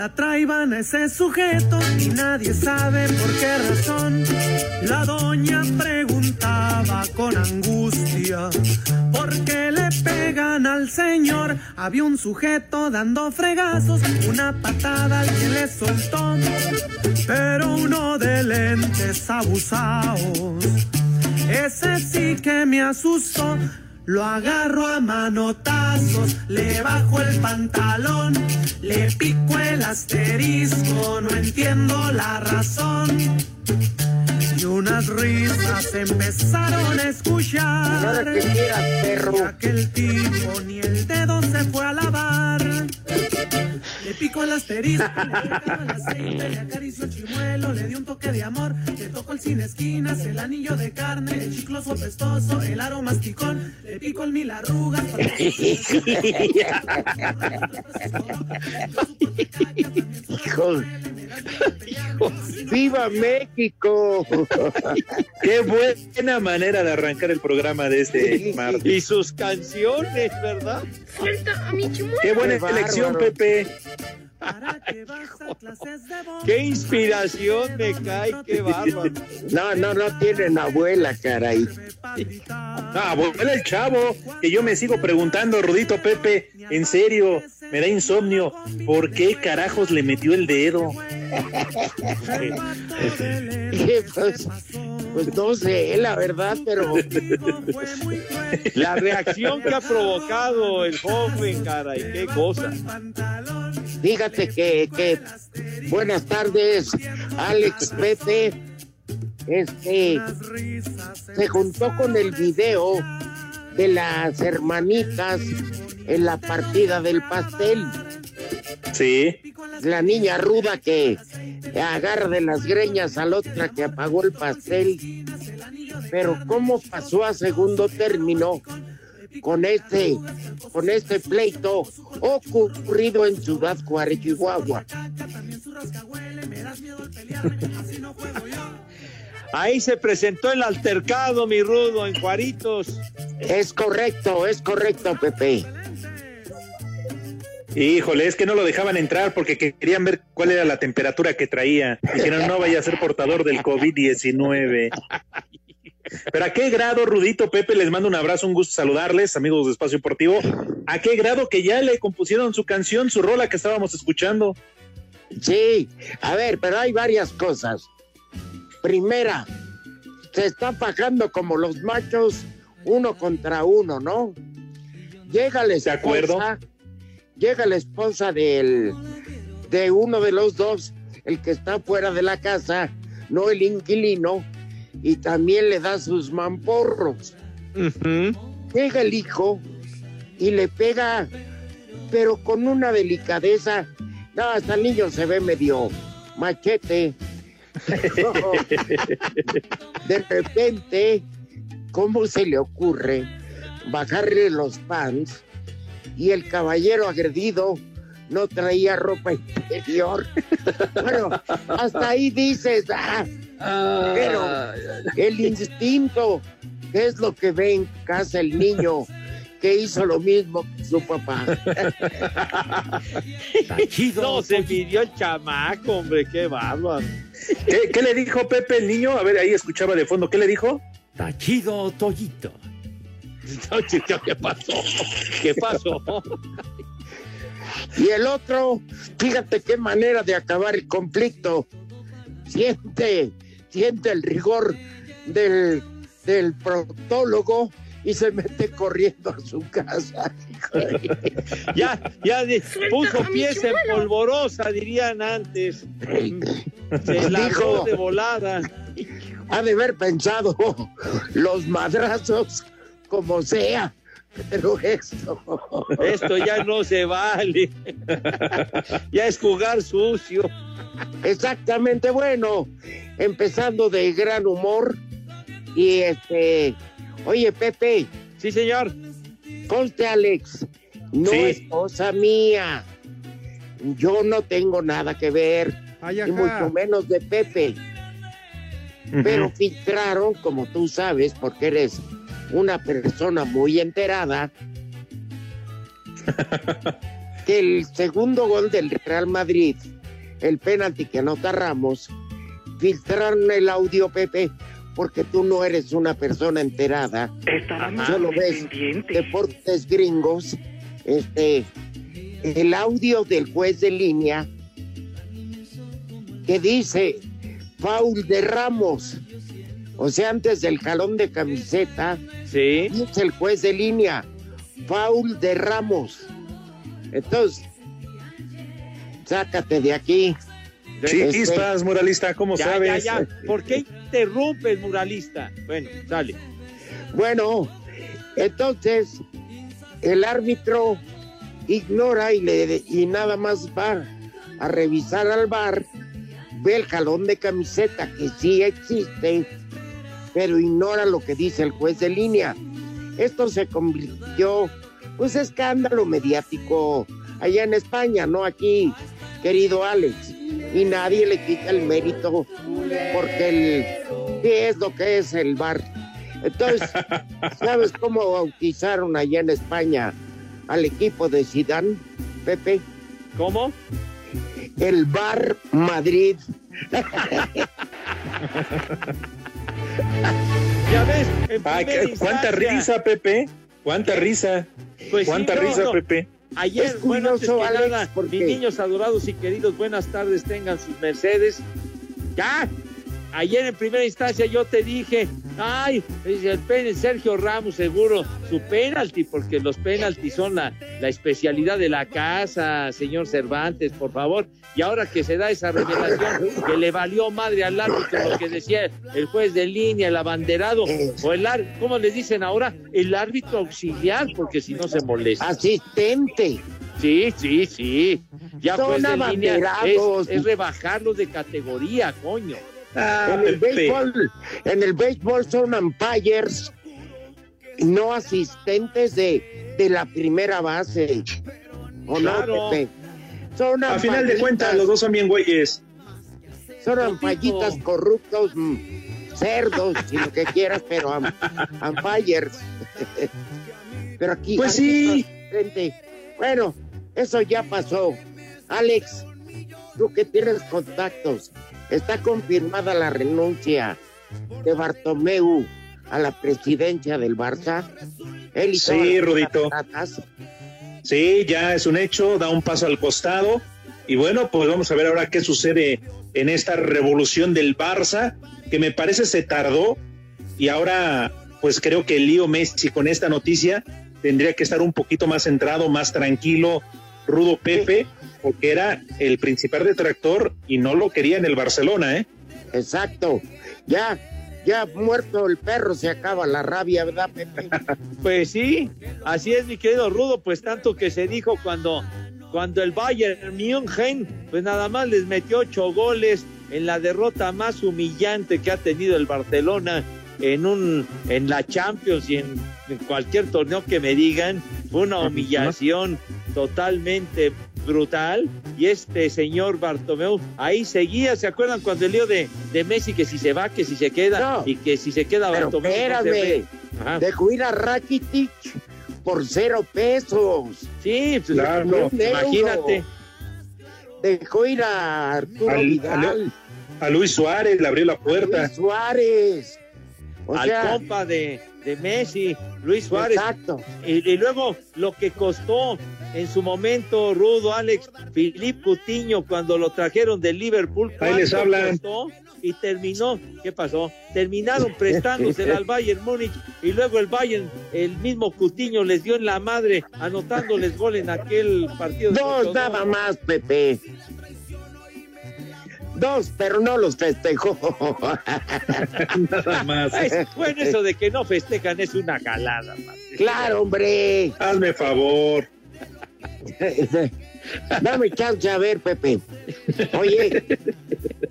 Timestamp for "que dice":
316.46-317.16, 351.20-351.62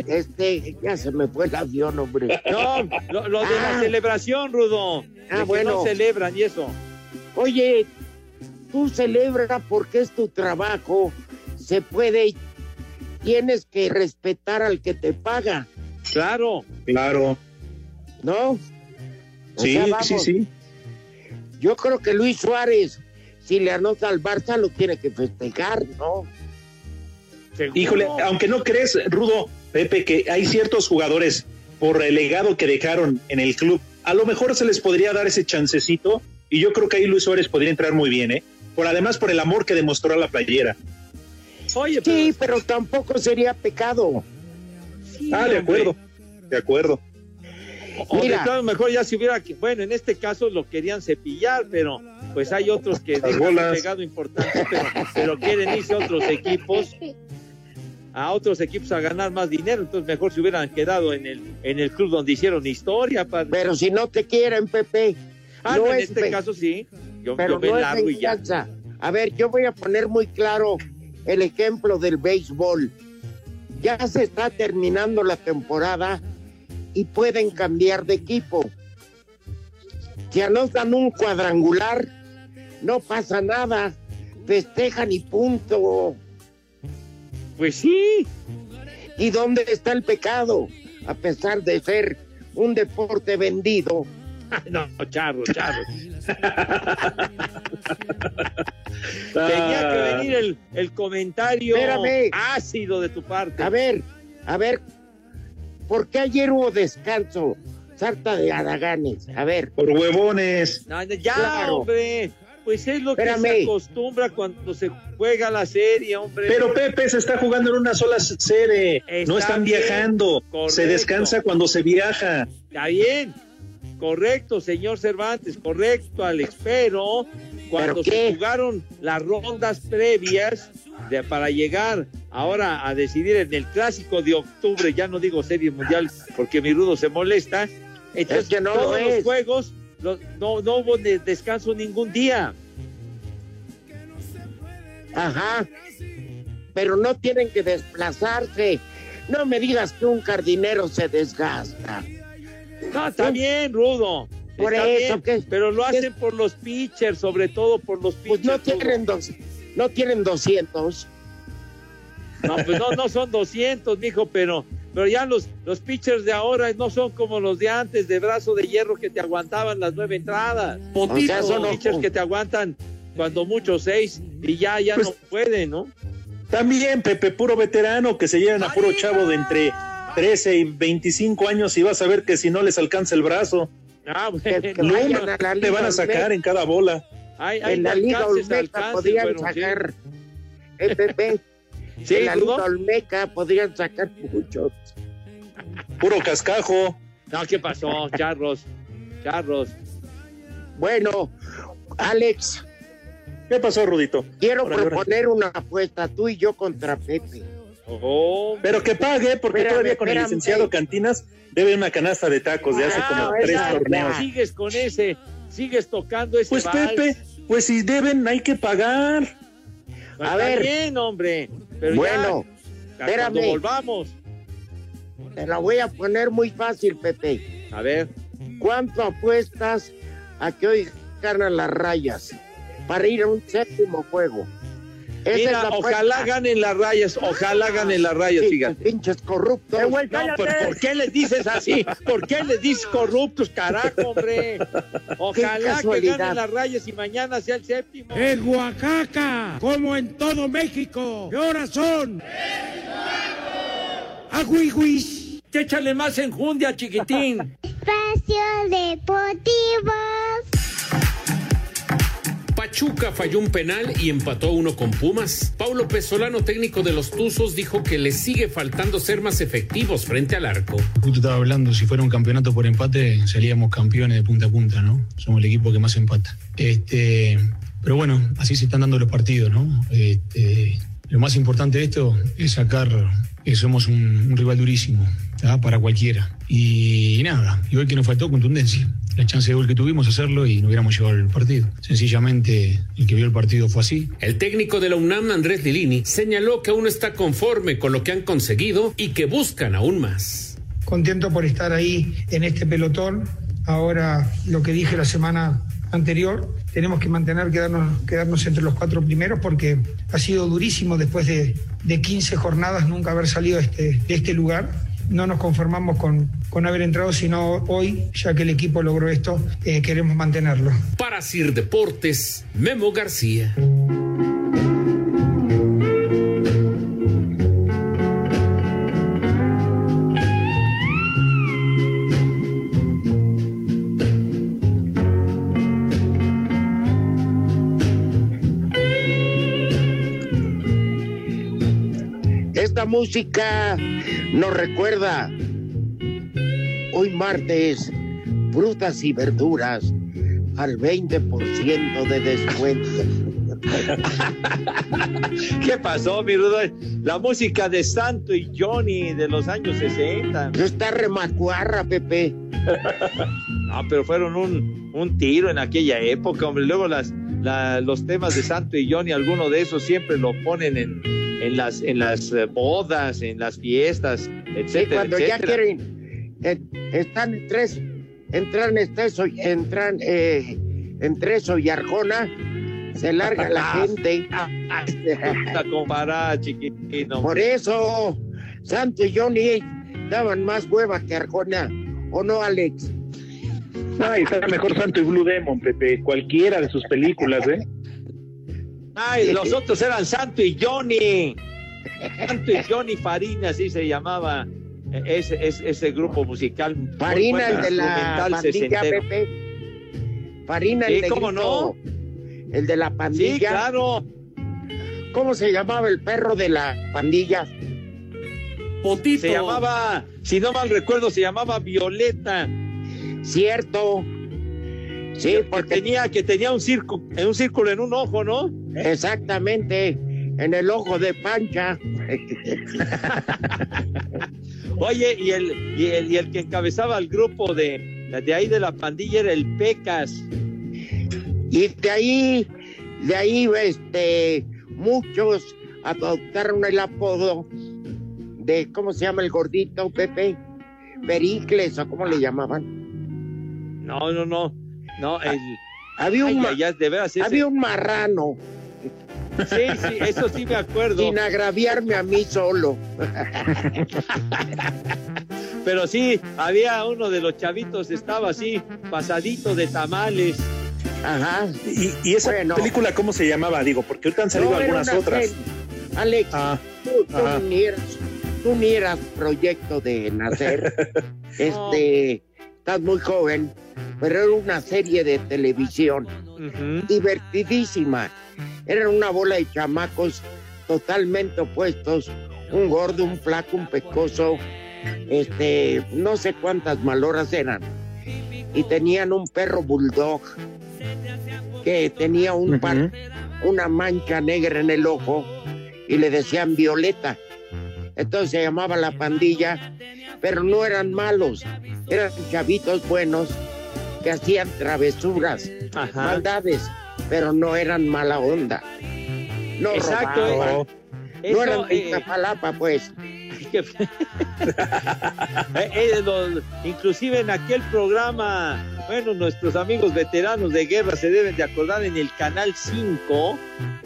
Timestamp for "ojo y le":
504.86-506.10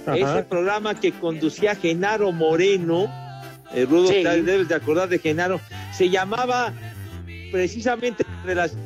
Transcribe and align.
Ajá. 0.06 0.18
ese 0.18 0.44
programa 0.44 1.00
que 1.00 1.12
conducía 1.14 1.76
Genaro 1.76 2.32
Moreno, 2.32 3.23
eh, 3.74 3.86
Rudo, 3.86 4.08
sí. 4.08 4.24
debes 4.24 4.68
de 4.68 4.76
acordar 4.76 5.10
de 5.10 5.20
Genaro, 5.20 5.60
se 5.94 6.10
llamaba 6.10 6.74
precisamente 7.52 8.26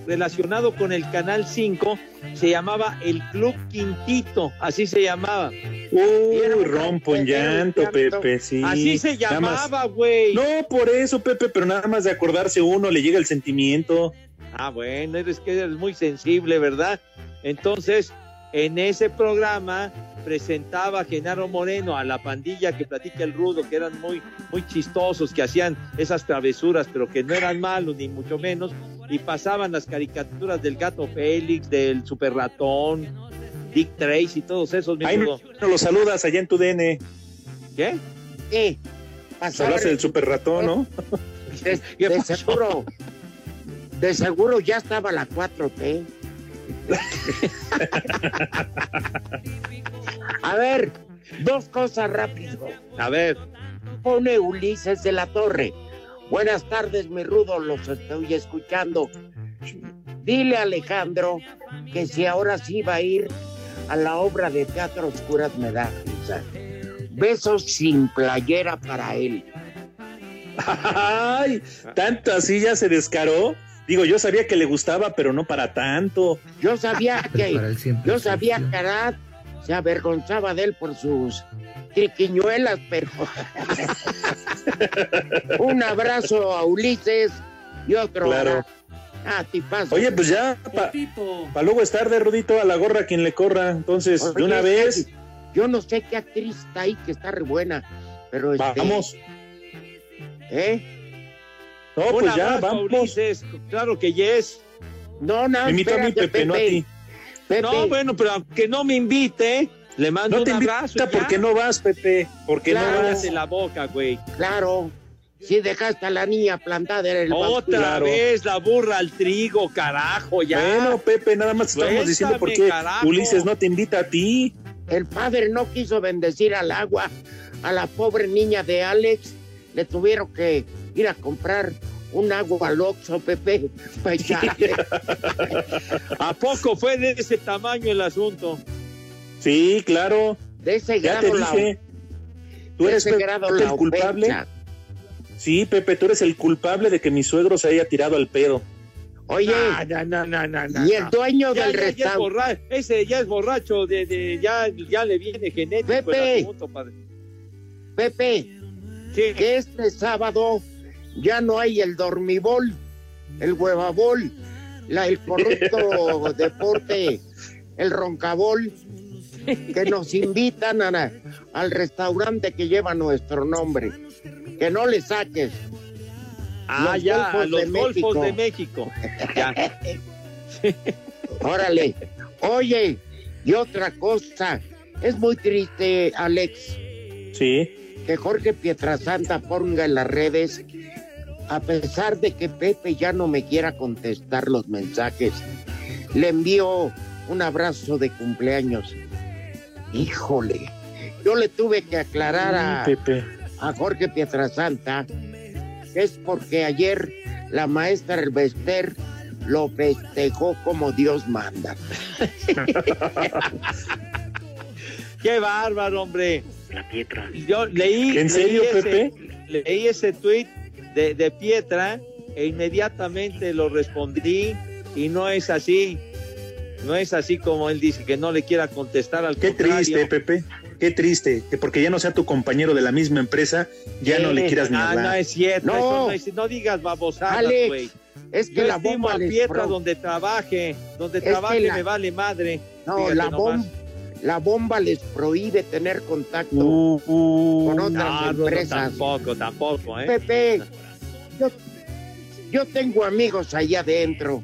relacionado 0.05 0.75
con 0.75 0.91
el 0.91 1.09
Canal 1.09 1.47
5, 1.47 1.97
se 2.33 2.49
llamaba 2.49 2.99
el 3.01 3.21
Club 3.31 3.55
Quintito, 3.69 4.51
así 4.59 4.85
se 4.85 5.03
llamaba. 5.03 5.51
Uy, 5.89 6.63
rompo 6.65 7.15
en 7.15 7.25
llanto, 7.25 7.89
Pepe, 7.89 8.39
sí. 8.39 8.61
Así 8.65 8.97
se 8.97 9.15
llamaba, 9.17 9.85
güey. 9.85 10.33
No, 10.33 10.67
por 10.69 10.89
eso, 10.89 11.19
Pepe, 11.19 11.47
pero 11.47 11.65
nada 11.65 11.87
más 11.87 12.03
de 12.03 12.11
acordarse 12.11 12.61
uno 12.61 12.91
le 12.91 13.01
llega 13.01 13.17
el 13.17 13.25
sentimiento. 13.25 14.13
Ah, 14.51 14.69
bueno, 14.69 15.17
eres 15.17 15.39
que 15.39 15.57
eres 15.57 15.77
muy 15.77 15.93
sensible, 15.93 16.59
¿verdad? 16.59 16.99
Entonces, 17.43 18.11
en 18.51 18.77
ese 18.77 19.09
programa 19.09 19.93
presentaba 20.27 20.99
a 20.99 21.05
Genaro 21.05 21.47
Moreno, 21.47 21.95
a 21.95 22.03
la 22.03 22.21
pandilla 22.21 22.77
que 22.77 22.85
platica 22.85 23.23
el 23.23 23.31
rudo, 23.31 23.61
que 23.69 23.77
eran 23.77 24.01
muy, 24.01 24.21
muy 24.51 24.67
chistosos, 24.67 25.33
que 25.33 25.41
hacían 25.41 25.77
esas 25.97 26.25
travesuras, 26.25 26.85
pero 26.91 27.07
que 27.07 27.23
no 27.23 27.33
eran 27.33 27.61
malos, 27.61 27.95
ni 27.95 28.09
mucho 28.09 28.37
menos, 28.37 28.73
y 29.09 29.19
pasaban 29.19 29.71
las 29.71 29.85
caricaturas 29.85 30.61
del 30.61 30.75
gato 30.75 31.07
Félix, 31.07 31.69
del 31.69 32.05
super 32.05 32.33
ratón, 32.33 33.07
Dick 33.73 33.95
Tracy 33.95 34.39
y 34.39 34.41
todos 34.41 34.73
esos. 34.73 34.99
Ahí 35.05 35.15
rudo. 35.15 35.39
no 35.61 35.67
lo 35.69 35.77
saludas 35.77 36.25
allá 36.25 36.41
en 36.41 36.47
tu 36.47 36.57
DN. 36.57 36.99
¿Qué? 37.77 37.95
Sí, 38.51 38.79
Hablaste 39.39 39.87
del 39.87 39.99
super 40.01 40.25
ratón, 40.25 40.65
¿no? 40.65 40.87
De, 41.63 41.79
de 41.97 42.21
seguro, 42.21 42.83
de 44.01 44.13
seguro 44.13 44.59
ya 44.59 44.77
estaba 44.77 45.13
la 45.13 45.25
4T. 45.25 46.05
A 50.47 50.55
ver, 50.55 50.93
dos 51.41 51.67
cosas 51.67 52.09
rápido. 52.09 52.69
A 52.97 53.09
ver, 53.09 53.37
Pone 54.01 54.39
Ulises 54.39 55.03
de 55.03 55.11
la 55.11 55.25
Torre. 55.27 55.73
Buenas 56.29 56.63
tardes, 56.69 57.09
mi 57.09 57.25
rudo, 57.25 57.59
los 57.59 57.85
estoy 57.89 58.33
escuchando. 58.33 59.09
Dile 60.23 60.55
a 60.55 60.61
Alejandro 60.61 61.39
que 61.91 62.07
si 62.07 62.25
ahora 62.25 62.57
sí 62.57 62.81
va 62.81 62.95
a 62.95 63.01
ir 63.01 63.27
a 63.89 63.97
la 63.97 64.15
obra 64.15 64.49
de 64.49 64.63
teatro 64.63 65.07
Oscuras 65.07 65.57
me 65.57 65.69
da 65.73 65.91
risa. 66.05 66.41
Besos 67.11 67.63
sin 67.63 68.07
playera 68.07 68.77
para 68.79 69.15
él. 69.15 69.43
Ay, 70.65 71.61
tanto 71.93 72.31
así 72.31 72.61
ya 72.61 72.77
se 72.77 72.87
descaró. 72.87 73.53
Digo, 73.85 74.05
yo 74.05 74.17
sabía 74.17 74.47
que 74.47 74.55
le 74.55 74.63
gustaba, 74.63 75.13
pero 75.13 75.33
no 75.33 75.43
para 75.43 75.73
tanto. 75.73 76.39
Yo 76.61 76.77
sabía 76.77 77.21
que, 77.35 77.53
yo 78.05 78.17
sabía 78.19 78.59
ficción. 78.59 79.26
Se 79.67 79.73
avergonzaba 79.73 80.53
de 80.53 80.63
él 80.63 80.73
por 80.75 80.95
sus 80.95 81.43
triquiñuelas, 81.93 82.79
pero 82.89 83.09
un 85.59 85.83
abrazo 85.83 86.53
a 86.53 86.63
Ulises 86.63 87.33
y 87.85 87.95
otro 87.95 88.27
Claro. 88.27 88.65
a 89.25 89.43
tipazo. 89.43 89.95
Oye, 89.95 90.09
pues 90.13 90.29
ya, 90.29 90.57
para 90.73 91.65
luego 91.65 91.81
estar 91.81 92.09
de 92.09 92.19
Rudito 92.19 92.61
a 92.61 92.63
la 92.63 92.77
gorra 92.77 93.05
quien 93.05 93.25
le 93.25 93.33
corra. 93.33 93.71
Entonces, 93.71 94.33
de 94.33 94.41
una 94.41 94.61
vez, 94.61 95.09
Yo 95.53 95.67
no 95.67 95.81
sé 95.81 96.01
qué 96.01 96.15
actriz 96.15 96.55
está 96.67 96.81
ahí 96.81 96.95
que 97.05 97.11
está 97.11 97.31
re 97.31 97.43
buena, 97.43 97.83
pero 98.31 98.53
este, 98.53 98.73
vamos. 98.77 99.17
¿eh? 100.49 100.81
No, 101.97 102.05
un 102.05 102.19
pues 102.21 102.35
ya, 102.35 102.57
vamos. 102.61 102.85
Ulises, 102.85 103.43
claro 103.69 103.99
que 103.99 104.13
yes. 104.13 104.61
No, 105.19 105.49
no, 105.49 105.65
Me 105.65 105.71
invitó 105.71 105.95
a 105.95 105.97
mí, 105.97 106.07
espérate, 106.07 106.27
Pepe, 106.29 106.45
no 106.45 106.53
a 106.53 106.57
ti. 106.57 106.85
Pepe, 107.47 107.61
No, 107.61 107.87
bueno, 107.87 108.15
pero 108.15 108.31
aunque 108.31 108.67
no 108.67 108.83
me 108.83 108.95
invite, 108.95 109.69
le 109.97 110.11
mando 110.11 110.35
No 110.37 110.41
un 110.41 110.45
te 110.45 110.51
abrazo. 110.51 110.85
invita 110.99 111.05
ya. 111.05 111.11
porque 111.19 111.37
no 111.37 111.53
vas, 111.53 111.79
Pepe. 111.79 112.27
Porque 112.45 112.71
Claro. 112.71 112.87
no 112.91 112.97
vas. 113.03 113.05
Cállate 113.19 113.31
la 113.31 113.45
boca, 113.45 113.85
güey. 113.87 114.19
claro. 114.35 114.91
Si 115.39 115.61
dejaste 115.61 116.03
a 116.03 116.09
la 116.09 116.25
niña 116.25 116.57
plantada 116.57 117.07
en 117.11 117.17
el 117.17 117.31
Otra 117.31 117.77
Claro. 117.77 118.05
vez 118.05 118.43
la 118.43 118.57
burra 118.57 118.97
al 118.97 119.11
trigo, 119.11 119.69
carajo, 119.71 120.41
ya. 120.41 120.59
Bueno, 120.59 120.97
Pepe, 120.97 121.35
nada 121.35 121.53
más 121.53 121.67
estamos 121.69 121.89
Suéltame, 121.89 122.09
diciendo 122.09 122.39
por 122.39 122.51
qué 122.51 122.67
carajo. 122.67 123.07
Ulises 123.07 123.45
no 123.45 123.55
te 123.55 123.67
invita 123.67 123.99
a 123.99 124.03
ti. 124.05 124.55
El 124.89 125.05
padre 125.05 125.49
no 125.49 125.71
quiso 125.71 126.01
bendecir 126.01 126.55
al 126.55 126.71
agua 126.71 127.11
a 127.61 127.71
la 127.71 127.85
pobre 127.85 128.27
niña 128.27 128.63
de 128.63 128.83
Alex. 128.83 129.33
Le 129.75 129.85
tuvieron 129.85 130.33
que 130.33 130.65
ir 130.95 131.07
a 131.07 131.13
comprar 131.13 131.71
un 132.13 132.31
agua 132.31 132.69
al 132.69 132.81
Oxxo, 132.81 133.19
Pepe, 133.19 133.69
para 134.03 134.15
echarle. 134.15 134.71
¿A 136.19 136.33
poco 136.33 136.75
fue 136.75 136.97
de 136.97 137.11
ese 137.11 137.37
tamaño 137.37 137.91
el 137.91 138.01
asunto? 138.01 138.57
Sí, 139.39 139.83
claro. 139.85 140.37
De 140.63 140.75
ese 140.75 140.99
Ya 141.01 141.19
te 141.19 141.27
grado 141.29 141.37
la, 141.39 141.51
dije. 141.51 141.79
Tú 142.77 142.83
de 142.85 142.89
eres 142.91 143.05
ese 143.05 143.11
Pepe, 143.15 143.23
grado 143.23 143.49
el 143.49 143.63
la 143.63 143.69
culpable. 143.71 144.35
Sí, 145.37 145.65
Pepe, 145.65 145.95
tú 145.95 146.05
eres 146.07 146.21
el 146.21 146.35
culpable 146.35 146.89
de 146.89 146.99
que 146.99 147.11
mi 147.11 147.23
suegro 147.23 147.57
se 147.57 147.67
haya 147.69 147.85
tirado 147.87 148.15
al 148.15 148.27
pedo. 148.27 148.61
Oye, 149.29 149.51
no, 149.89 150.05
no, 150.05 150.25
no, 150.25 150.47
no, 150.47 150.67
no, 150.69 150.87
y 150.87 150.93
el 150.93 151.09
dueño 151.09 151.53
Ya, 151.53 151.65
del 151.65 151.73
restaurante. 151.73 152.61
ese 152.69 153.05
ya 153.05 153.19
es 153.19 153.27
borracho, 153.27 153.85
de, 153.85 154.05
de- 154.05 154.39
ya, 154.41 154.67
ya 154.89 155.03
le 155.03 155.17
viene 155.17 155.51
genético 155.51 155.91
el 155.93 156.03
Pepe. 156.05 156.39
asunto, 156.43 156.67
padre. 156.69 156.93
Pepe, 157.95 158.47
Sí. 159.13 159.33
que 159.35 159.57
este 159.57 159.91
sábado 159.91 160.61
ya 161.21 161.41
no 161.41 161.59
hay 161.59 161.81
el 161.81 161.95
dormibol, 161.95 162.73
el 163.39 163.53
huevabol, 163.53 164.31
la, 164.87 165.07
el 165.07 165.19
corrupto 165.19 166.33
deporte, 166.37 167.19
el 167.77 167.91
roncabol, 167.91 168.71
que 169.45 169.85
nos 169.89 170.13
invitan 170.13 170.81
a 170.81 171.11
al 171.53 171.71
restaurante 171.71 172.51
que 172.53 172.67
lleva 172.67 172.93
nuestro 172.93 173.45
nombre. 173.45 173.91
Que 174.59 174.69
no 174.71 174.85
le 174.87 175.01
saques. 175.01 175.51
Ah, 176.67 176.91
Los 176.95 177.03
ya, 177.03 177.31
Golfos 177.31 177.49
los 177.49 177.61
de 177.61 177.67
golfos 177.79 177.93
México. 177.93 178.21
de 178.23 178.33
México. 178.33 178.91
Ya. 179.35 179.53
Órale. 181.41 181.95
Oye, 182.41 182.97
y 183.45 183.53
otra 183.53 183.91
cosa, 183.91 184.59
es 185.01 185.17
muy 185.17 185.35
triste, 185.35 186.11
Alex, 186.15 186.77
Sí. 187.33 187.69
que 188.05 188.15
Jorge 188.17 188.53
Pietrasanta 188.53 189.39
ponga 189.39 189.85
en 189.85 189.93
las 189.95 190.07
redes, 190.07 190.63
a 191.49 191.59
pesar 191.59 192.19
de 192.19 192.31
que 192.31 192.49
Pepe 192.49 192.95
ya 192.95 193.13
no 193.13 193.27
me 193.27 193.45
quiera 193.45 193.77
contestar 193.77 194.47
los 194.47 194.67
mensajes, 194.67 195.33
le 196.13 196.29
envío 196.29 196.91
un 197.29 197.41
abrazo 197.41 197.97
de 197.97 198.09
cumpleaños. 198.11 198.93
Híjole, 199.93 200.69
yo 201.23 201.35
le 201.35 201.49
tuve 201.49 201.81
que 201.81 201.97
aclarar 201.97 202.55
a, 202.55 202.83
Pepe. 202.85 203.23
a 203.59 203.73
Jorge 203.73 204.09
Pietrasanta 204.09 205.05
que 205.93 206.03
es 206.03 206.19
porque 206.25 206.65
ayer 206.65 207.11
la 207.49 207.65
maestra 207.67 208.21
Elvester 208.21 208.93
lo 209.47 209.69
festejó 209.69 210.55
como 210.63 210.91
Dios 210.91 211.27
manda. 211.27 211.75
Qué 215.21 215.39
bárbaro, 215.39 216.03
hombre. 216.03 216.43
La 216.73 216.87
Pietra. 216.89 217.29
Yo 217.47 217.65
leí. 217.65 218.17
¿En 218.17 218.29
serio, 218.29 218.61
leí 218.63 218.69
ese- 218.69 218.81
Pepe? 218.83 219.13
Leí 219.47 219.87
ese 219.87 220.13
tweet 220.13 220.47
de, 220.97 221.13
de 221.13 221.29
Pietra 221.31 222.01
e 222.35 222.47
inmediatamente 222.47 223.53
lo 223.53 223.69
respondí 223.69 224.55
y 224.95 225.09
no 225.09 225.29
es 225.29 225.49
así. 225.49 225.97
No 226.85 226.95
es 226.95 227.13
así 227.13 227.37
como 227.37 227.69
él 227.69 227.79
dice, 227.79 228.03
que 228.03 228.17
no 228.17 228.31
le 228.31 228.43
quiera 228.43 228.67
contestar 228.67 229.25
al 229.25 229.35
Qué 229.37 229.49
contrario. 229.49 229.75
triste, 229.75 230.05
Pepe. 230.07 230.43
Qué 230.79 230.91
triste. 230.91 231.43
Que 231.49 231.57
porque 231.57 231.81
ya 231.81 231.89
no 231.89 231.99
sea 231.99 232.11
tu 232.13 232.23
compañero 232.25 232.73
de 232.73 232.81
la 232.81 232.91
misma 232.91 233.19
empresa, 233.19 233.67
ya 234.01 234.19
no 234.19 234.31
le 234.31 234.45
quieras 234.47 234.69
ni 234.69 234.77
Ah, 234.77 234.79
no 234.93 234.99
hablar. 234.99 235.17
es 235.19 235.27
cierto. 235.29 235.67
No. 235.67 235.75
eso 235.75 236.07
no, 236.07 236.11
es- 236.11 236.33
no 236.33 236.47
digas 236.47 236.81
babosadas, 236.81 237.43
güey. 237.67 237.89
Es 238.31 238.49
que 238.49 238.55
Yo 238.55 238.63
la 238.67 238.77
bomba 238.77 239.13
a 239.13 239.17
Pietra 239.17 239.65
donde 239.65 239.95
trabaje. 239.95 240.75
Donde 240.99 241.21
trabaje 241.21 241.59
la- 241.61 241.75
me 241.75 241.83
vale 241.83 242.11
madre. 242.11 242.59
No, 242.85 243.11
la, 243.13 243.29
nomás. 243.29 243.39
bom- 243.65 243.69
la 244.21 244.37
bomba 244.39 244.79
les 244.79 244.99
prohíbe 244.99 245.63
tener 245.63 246.01
contacto 246.03 246.55
Uh, 246.55 247.01
uh, 247.07 247.65
con 247.69 247.79
otras 247.79 248.03
No, 248.05 248.33
no, 248.33 248.43
empresas. 248.47 248.69
tampoco, 248.89 249.35
tampoco, 249.35 249.99
¿eh? 249.99 250.05
Pepe, 250.05 250.61
yo, 251.39 251.51
yo 252.51 252.65
tengo 252.65 253.03
amigos 253.05 253.53
allá 253.53 253.81
adentro, 253.81 254.41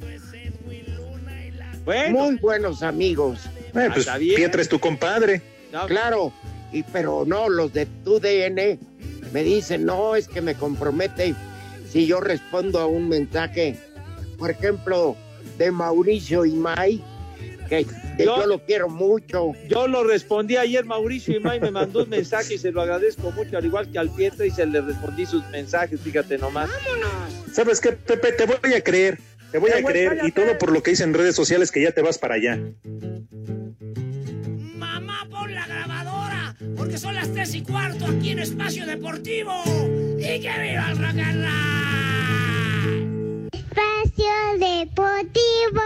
Bueno, 1.86 2.18
muy 2.18 2.36
buenos 2.38 2.84
amigos, 2.84 3.40
eh, 3.76 3.90
pues. 3.94 4.08
Pietra 4.18 4.62
es 4.62 4.70
tu 4.70 4.80
compadre. 4.80 5.42
no, 5.72 5.86
claro, 5.86 6.34
y 6.72 6.84
pero 6.84 7.24
no, 7.26 7.50
los 7.50 7.74
de 7.74 7.86
tu 7.86 8.20
DN 8.20 8.80
me 9.32 9.44
dicen, 9.44 9.86
no, 9.86 10.16
es 10.16 10.28
que 10.28 10.42
me 10.42 10.56
compromete 10.56 11.36
si 11.90 12.06
yo 12.08 12.20
respondo 12.20 12.80
a 12.80 12.88
un 12.88 13.10
mensaje, 13.10 13.78
por 14.38 14.52
ejemplo, 14.52 15.16
de 15.58 15.72
Mauricio 15.72 16.46
Imay, 16.46 17.04
que, 17.70 17.86
que 18.18 18.26
Yo- 18.26 18.38
yo 18.38 18.46
lo 18.48 18.60
quiero 18.66 18.90
mucho. 18.90 19.52
Yo 19.68 19.88
lo 19.88 20.04
respondí 20.04 20.58
ayer, 20.58 20.86
Mauricio 20.86 21.36
Imay 21.38 21.60
me 21.60 21.72
mandó 21.72 22.04
un 22.04 22.10
mensaje 22.10 22.56
y 22.56 22.58
se 22.58 22.72
lo 22.72 22.82
agradezco 22.82 23.32
mucho, 23.32 23.58
al 23.58 23.66
igual 23.66 23.92
que 23.92 24.00
al 24.00 24.10
Pietra, 24.10 24.46
y 24.46 24.52
se 24.52 24.66
le 24.66 24.82
respondí 24.82 25.26
sus 25.26 25.46
mensajes, 25.50 26.00
fíjate 26.02 26.38
nomás. 26.38 26.70
¿Sabes 27.52 27.80
qué, 27.82 27.92
Pepe? 27.94 28.32
Te 28.34 28.46
voy 28.46 28.74
a 28.74 28.82
creer. 28.82 29.20
Te 29.52 29.58
voy 29.60 29.72
Te 29.72 29.78
a 29.78 29.82
voy- 29.82 29.92
creer. 29.92 30.20
Y 30.24 30.32
todo 30.32 30.58
por 30.58 30.72
lo 30.72 30.82
que 30.82 30.92
dice 30.92 31.04
en 31.04 31.14
redes 31.14 31.36
sociales 31.36 31.72
que 31.72 31.82
ya 31.82 31.92
te 31.92 32.02
vas 32.02 32.18
para 32.18 32.36
allá. 32.36 32.60
Mamá, 34.76 35.28
pon 35.30 35.54
la 35.54 35.68
grabadora, 35.68 36.56
porque 36.76 36.98
son 36.98 37.16
las 37.16 37.32
tres 37.32 37.54
y 37.54 37.62
cuarto 37.62 38.06
aquí 38.06 38.32
en 38.32 38.40
Espacio 38.40 38.86
Deportivo. 38.86 39.52
¡Y 40.18 40.40
que 40.40 40.52
viva 40.62 40.92
el 40.92 40.98
rock 40.98 41.18
and 41.20 41.46
roll! 41.46 41.54
Espacio 43.52 44.34
Deportivo. 44.60 45.82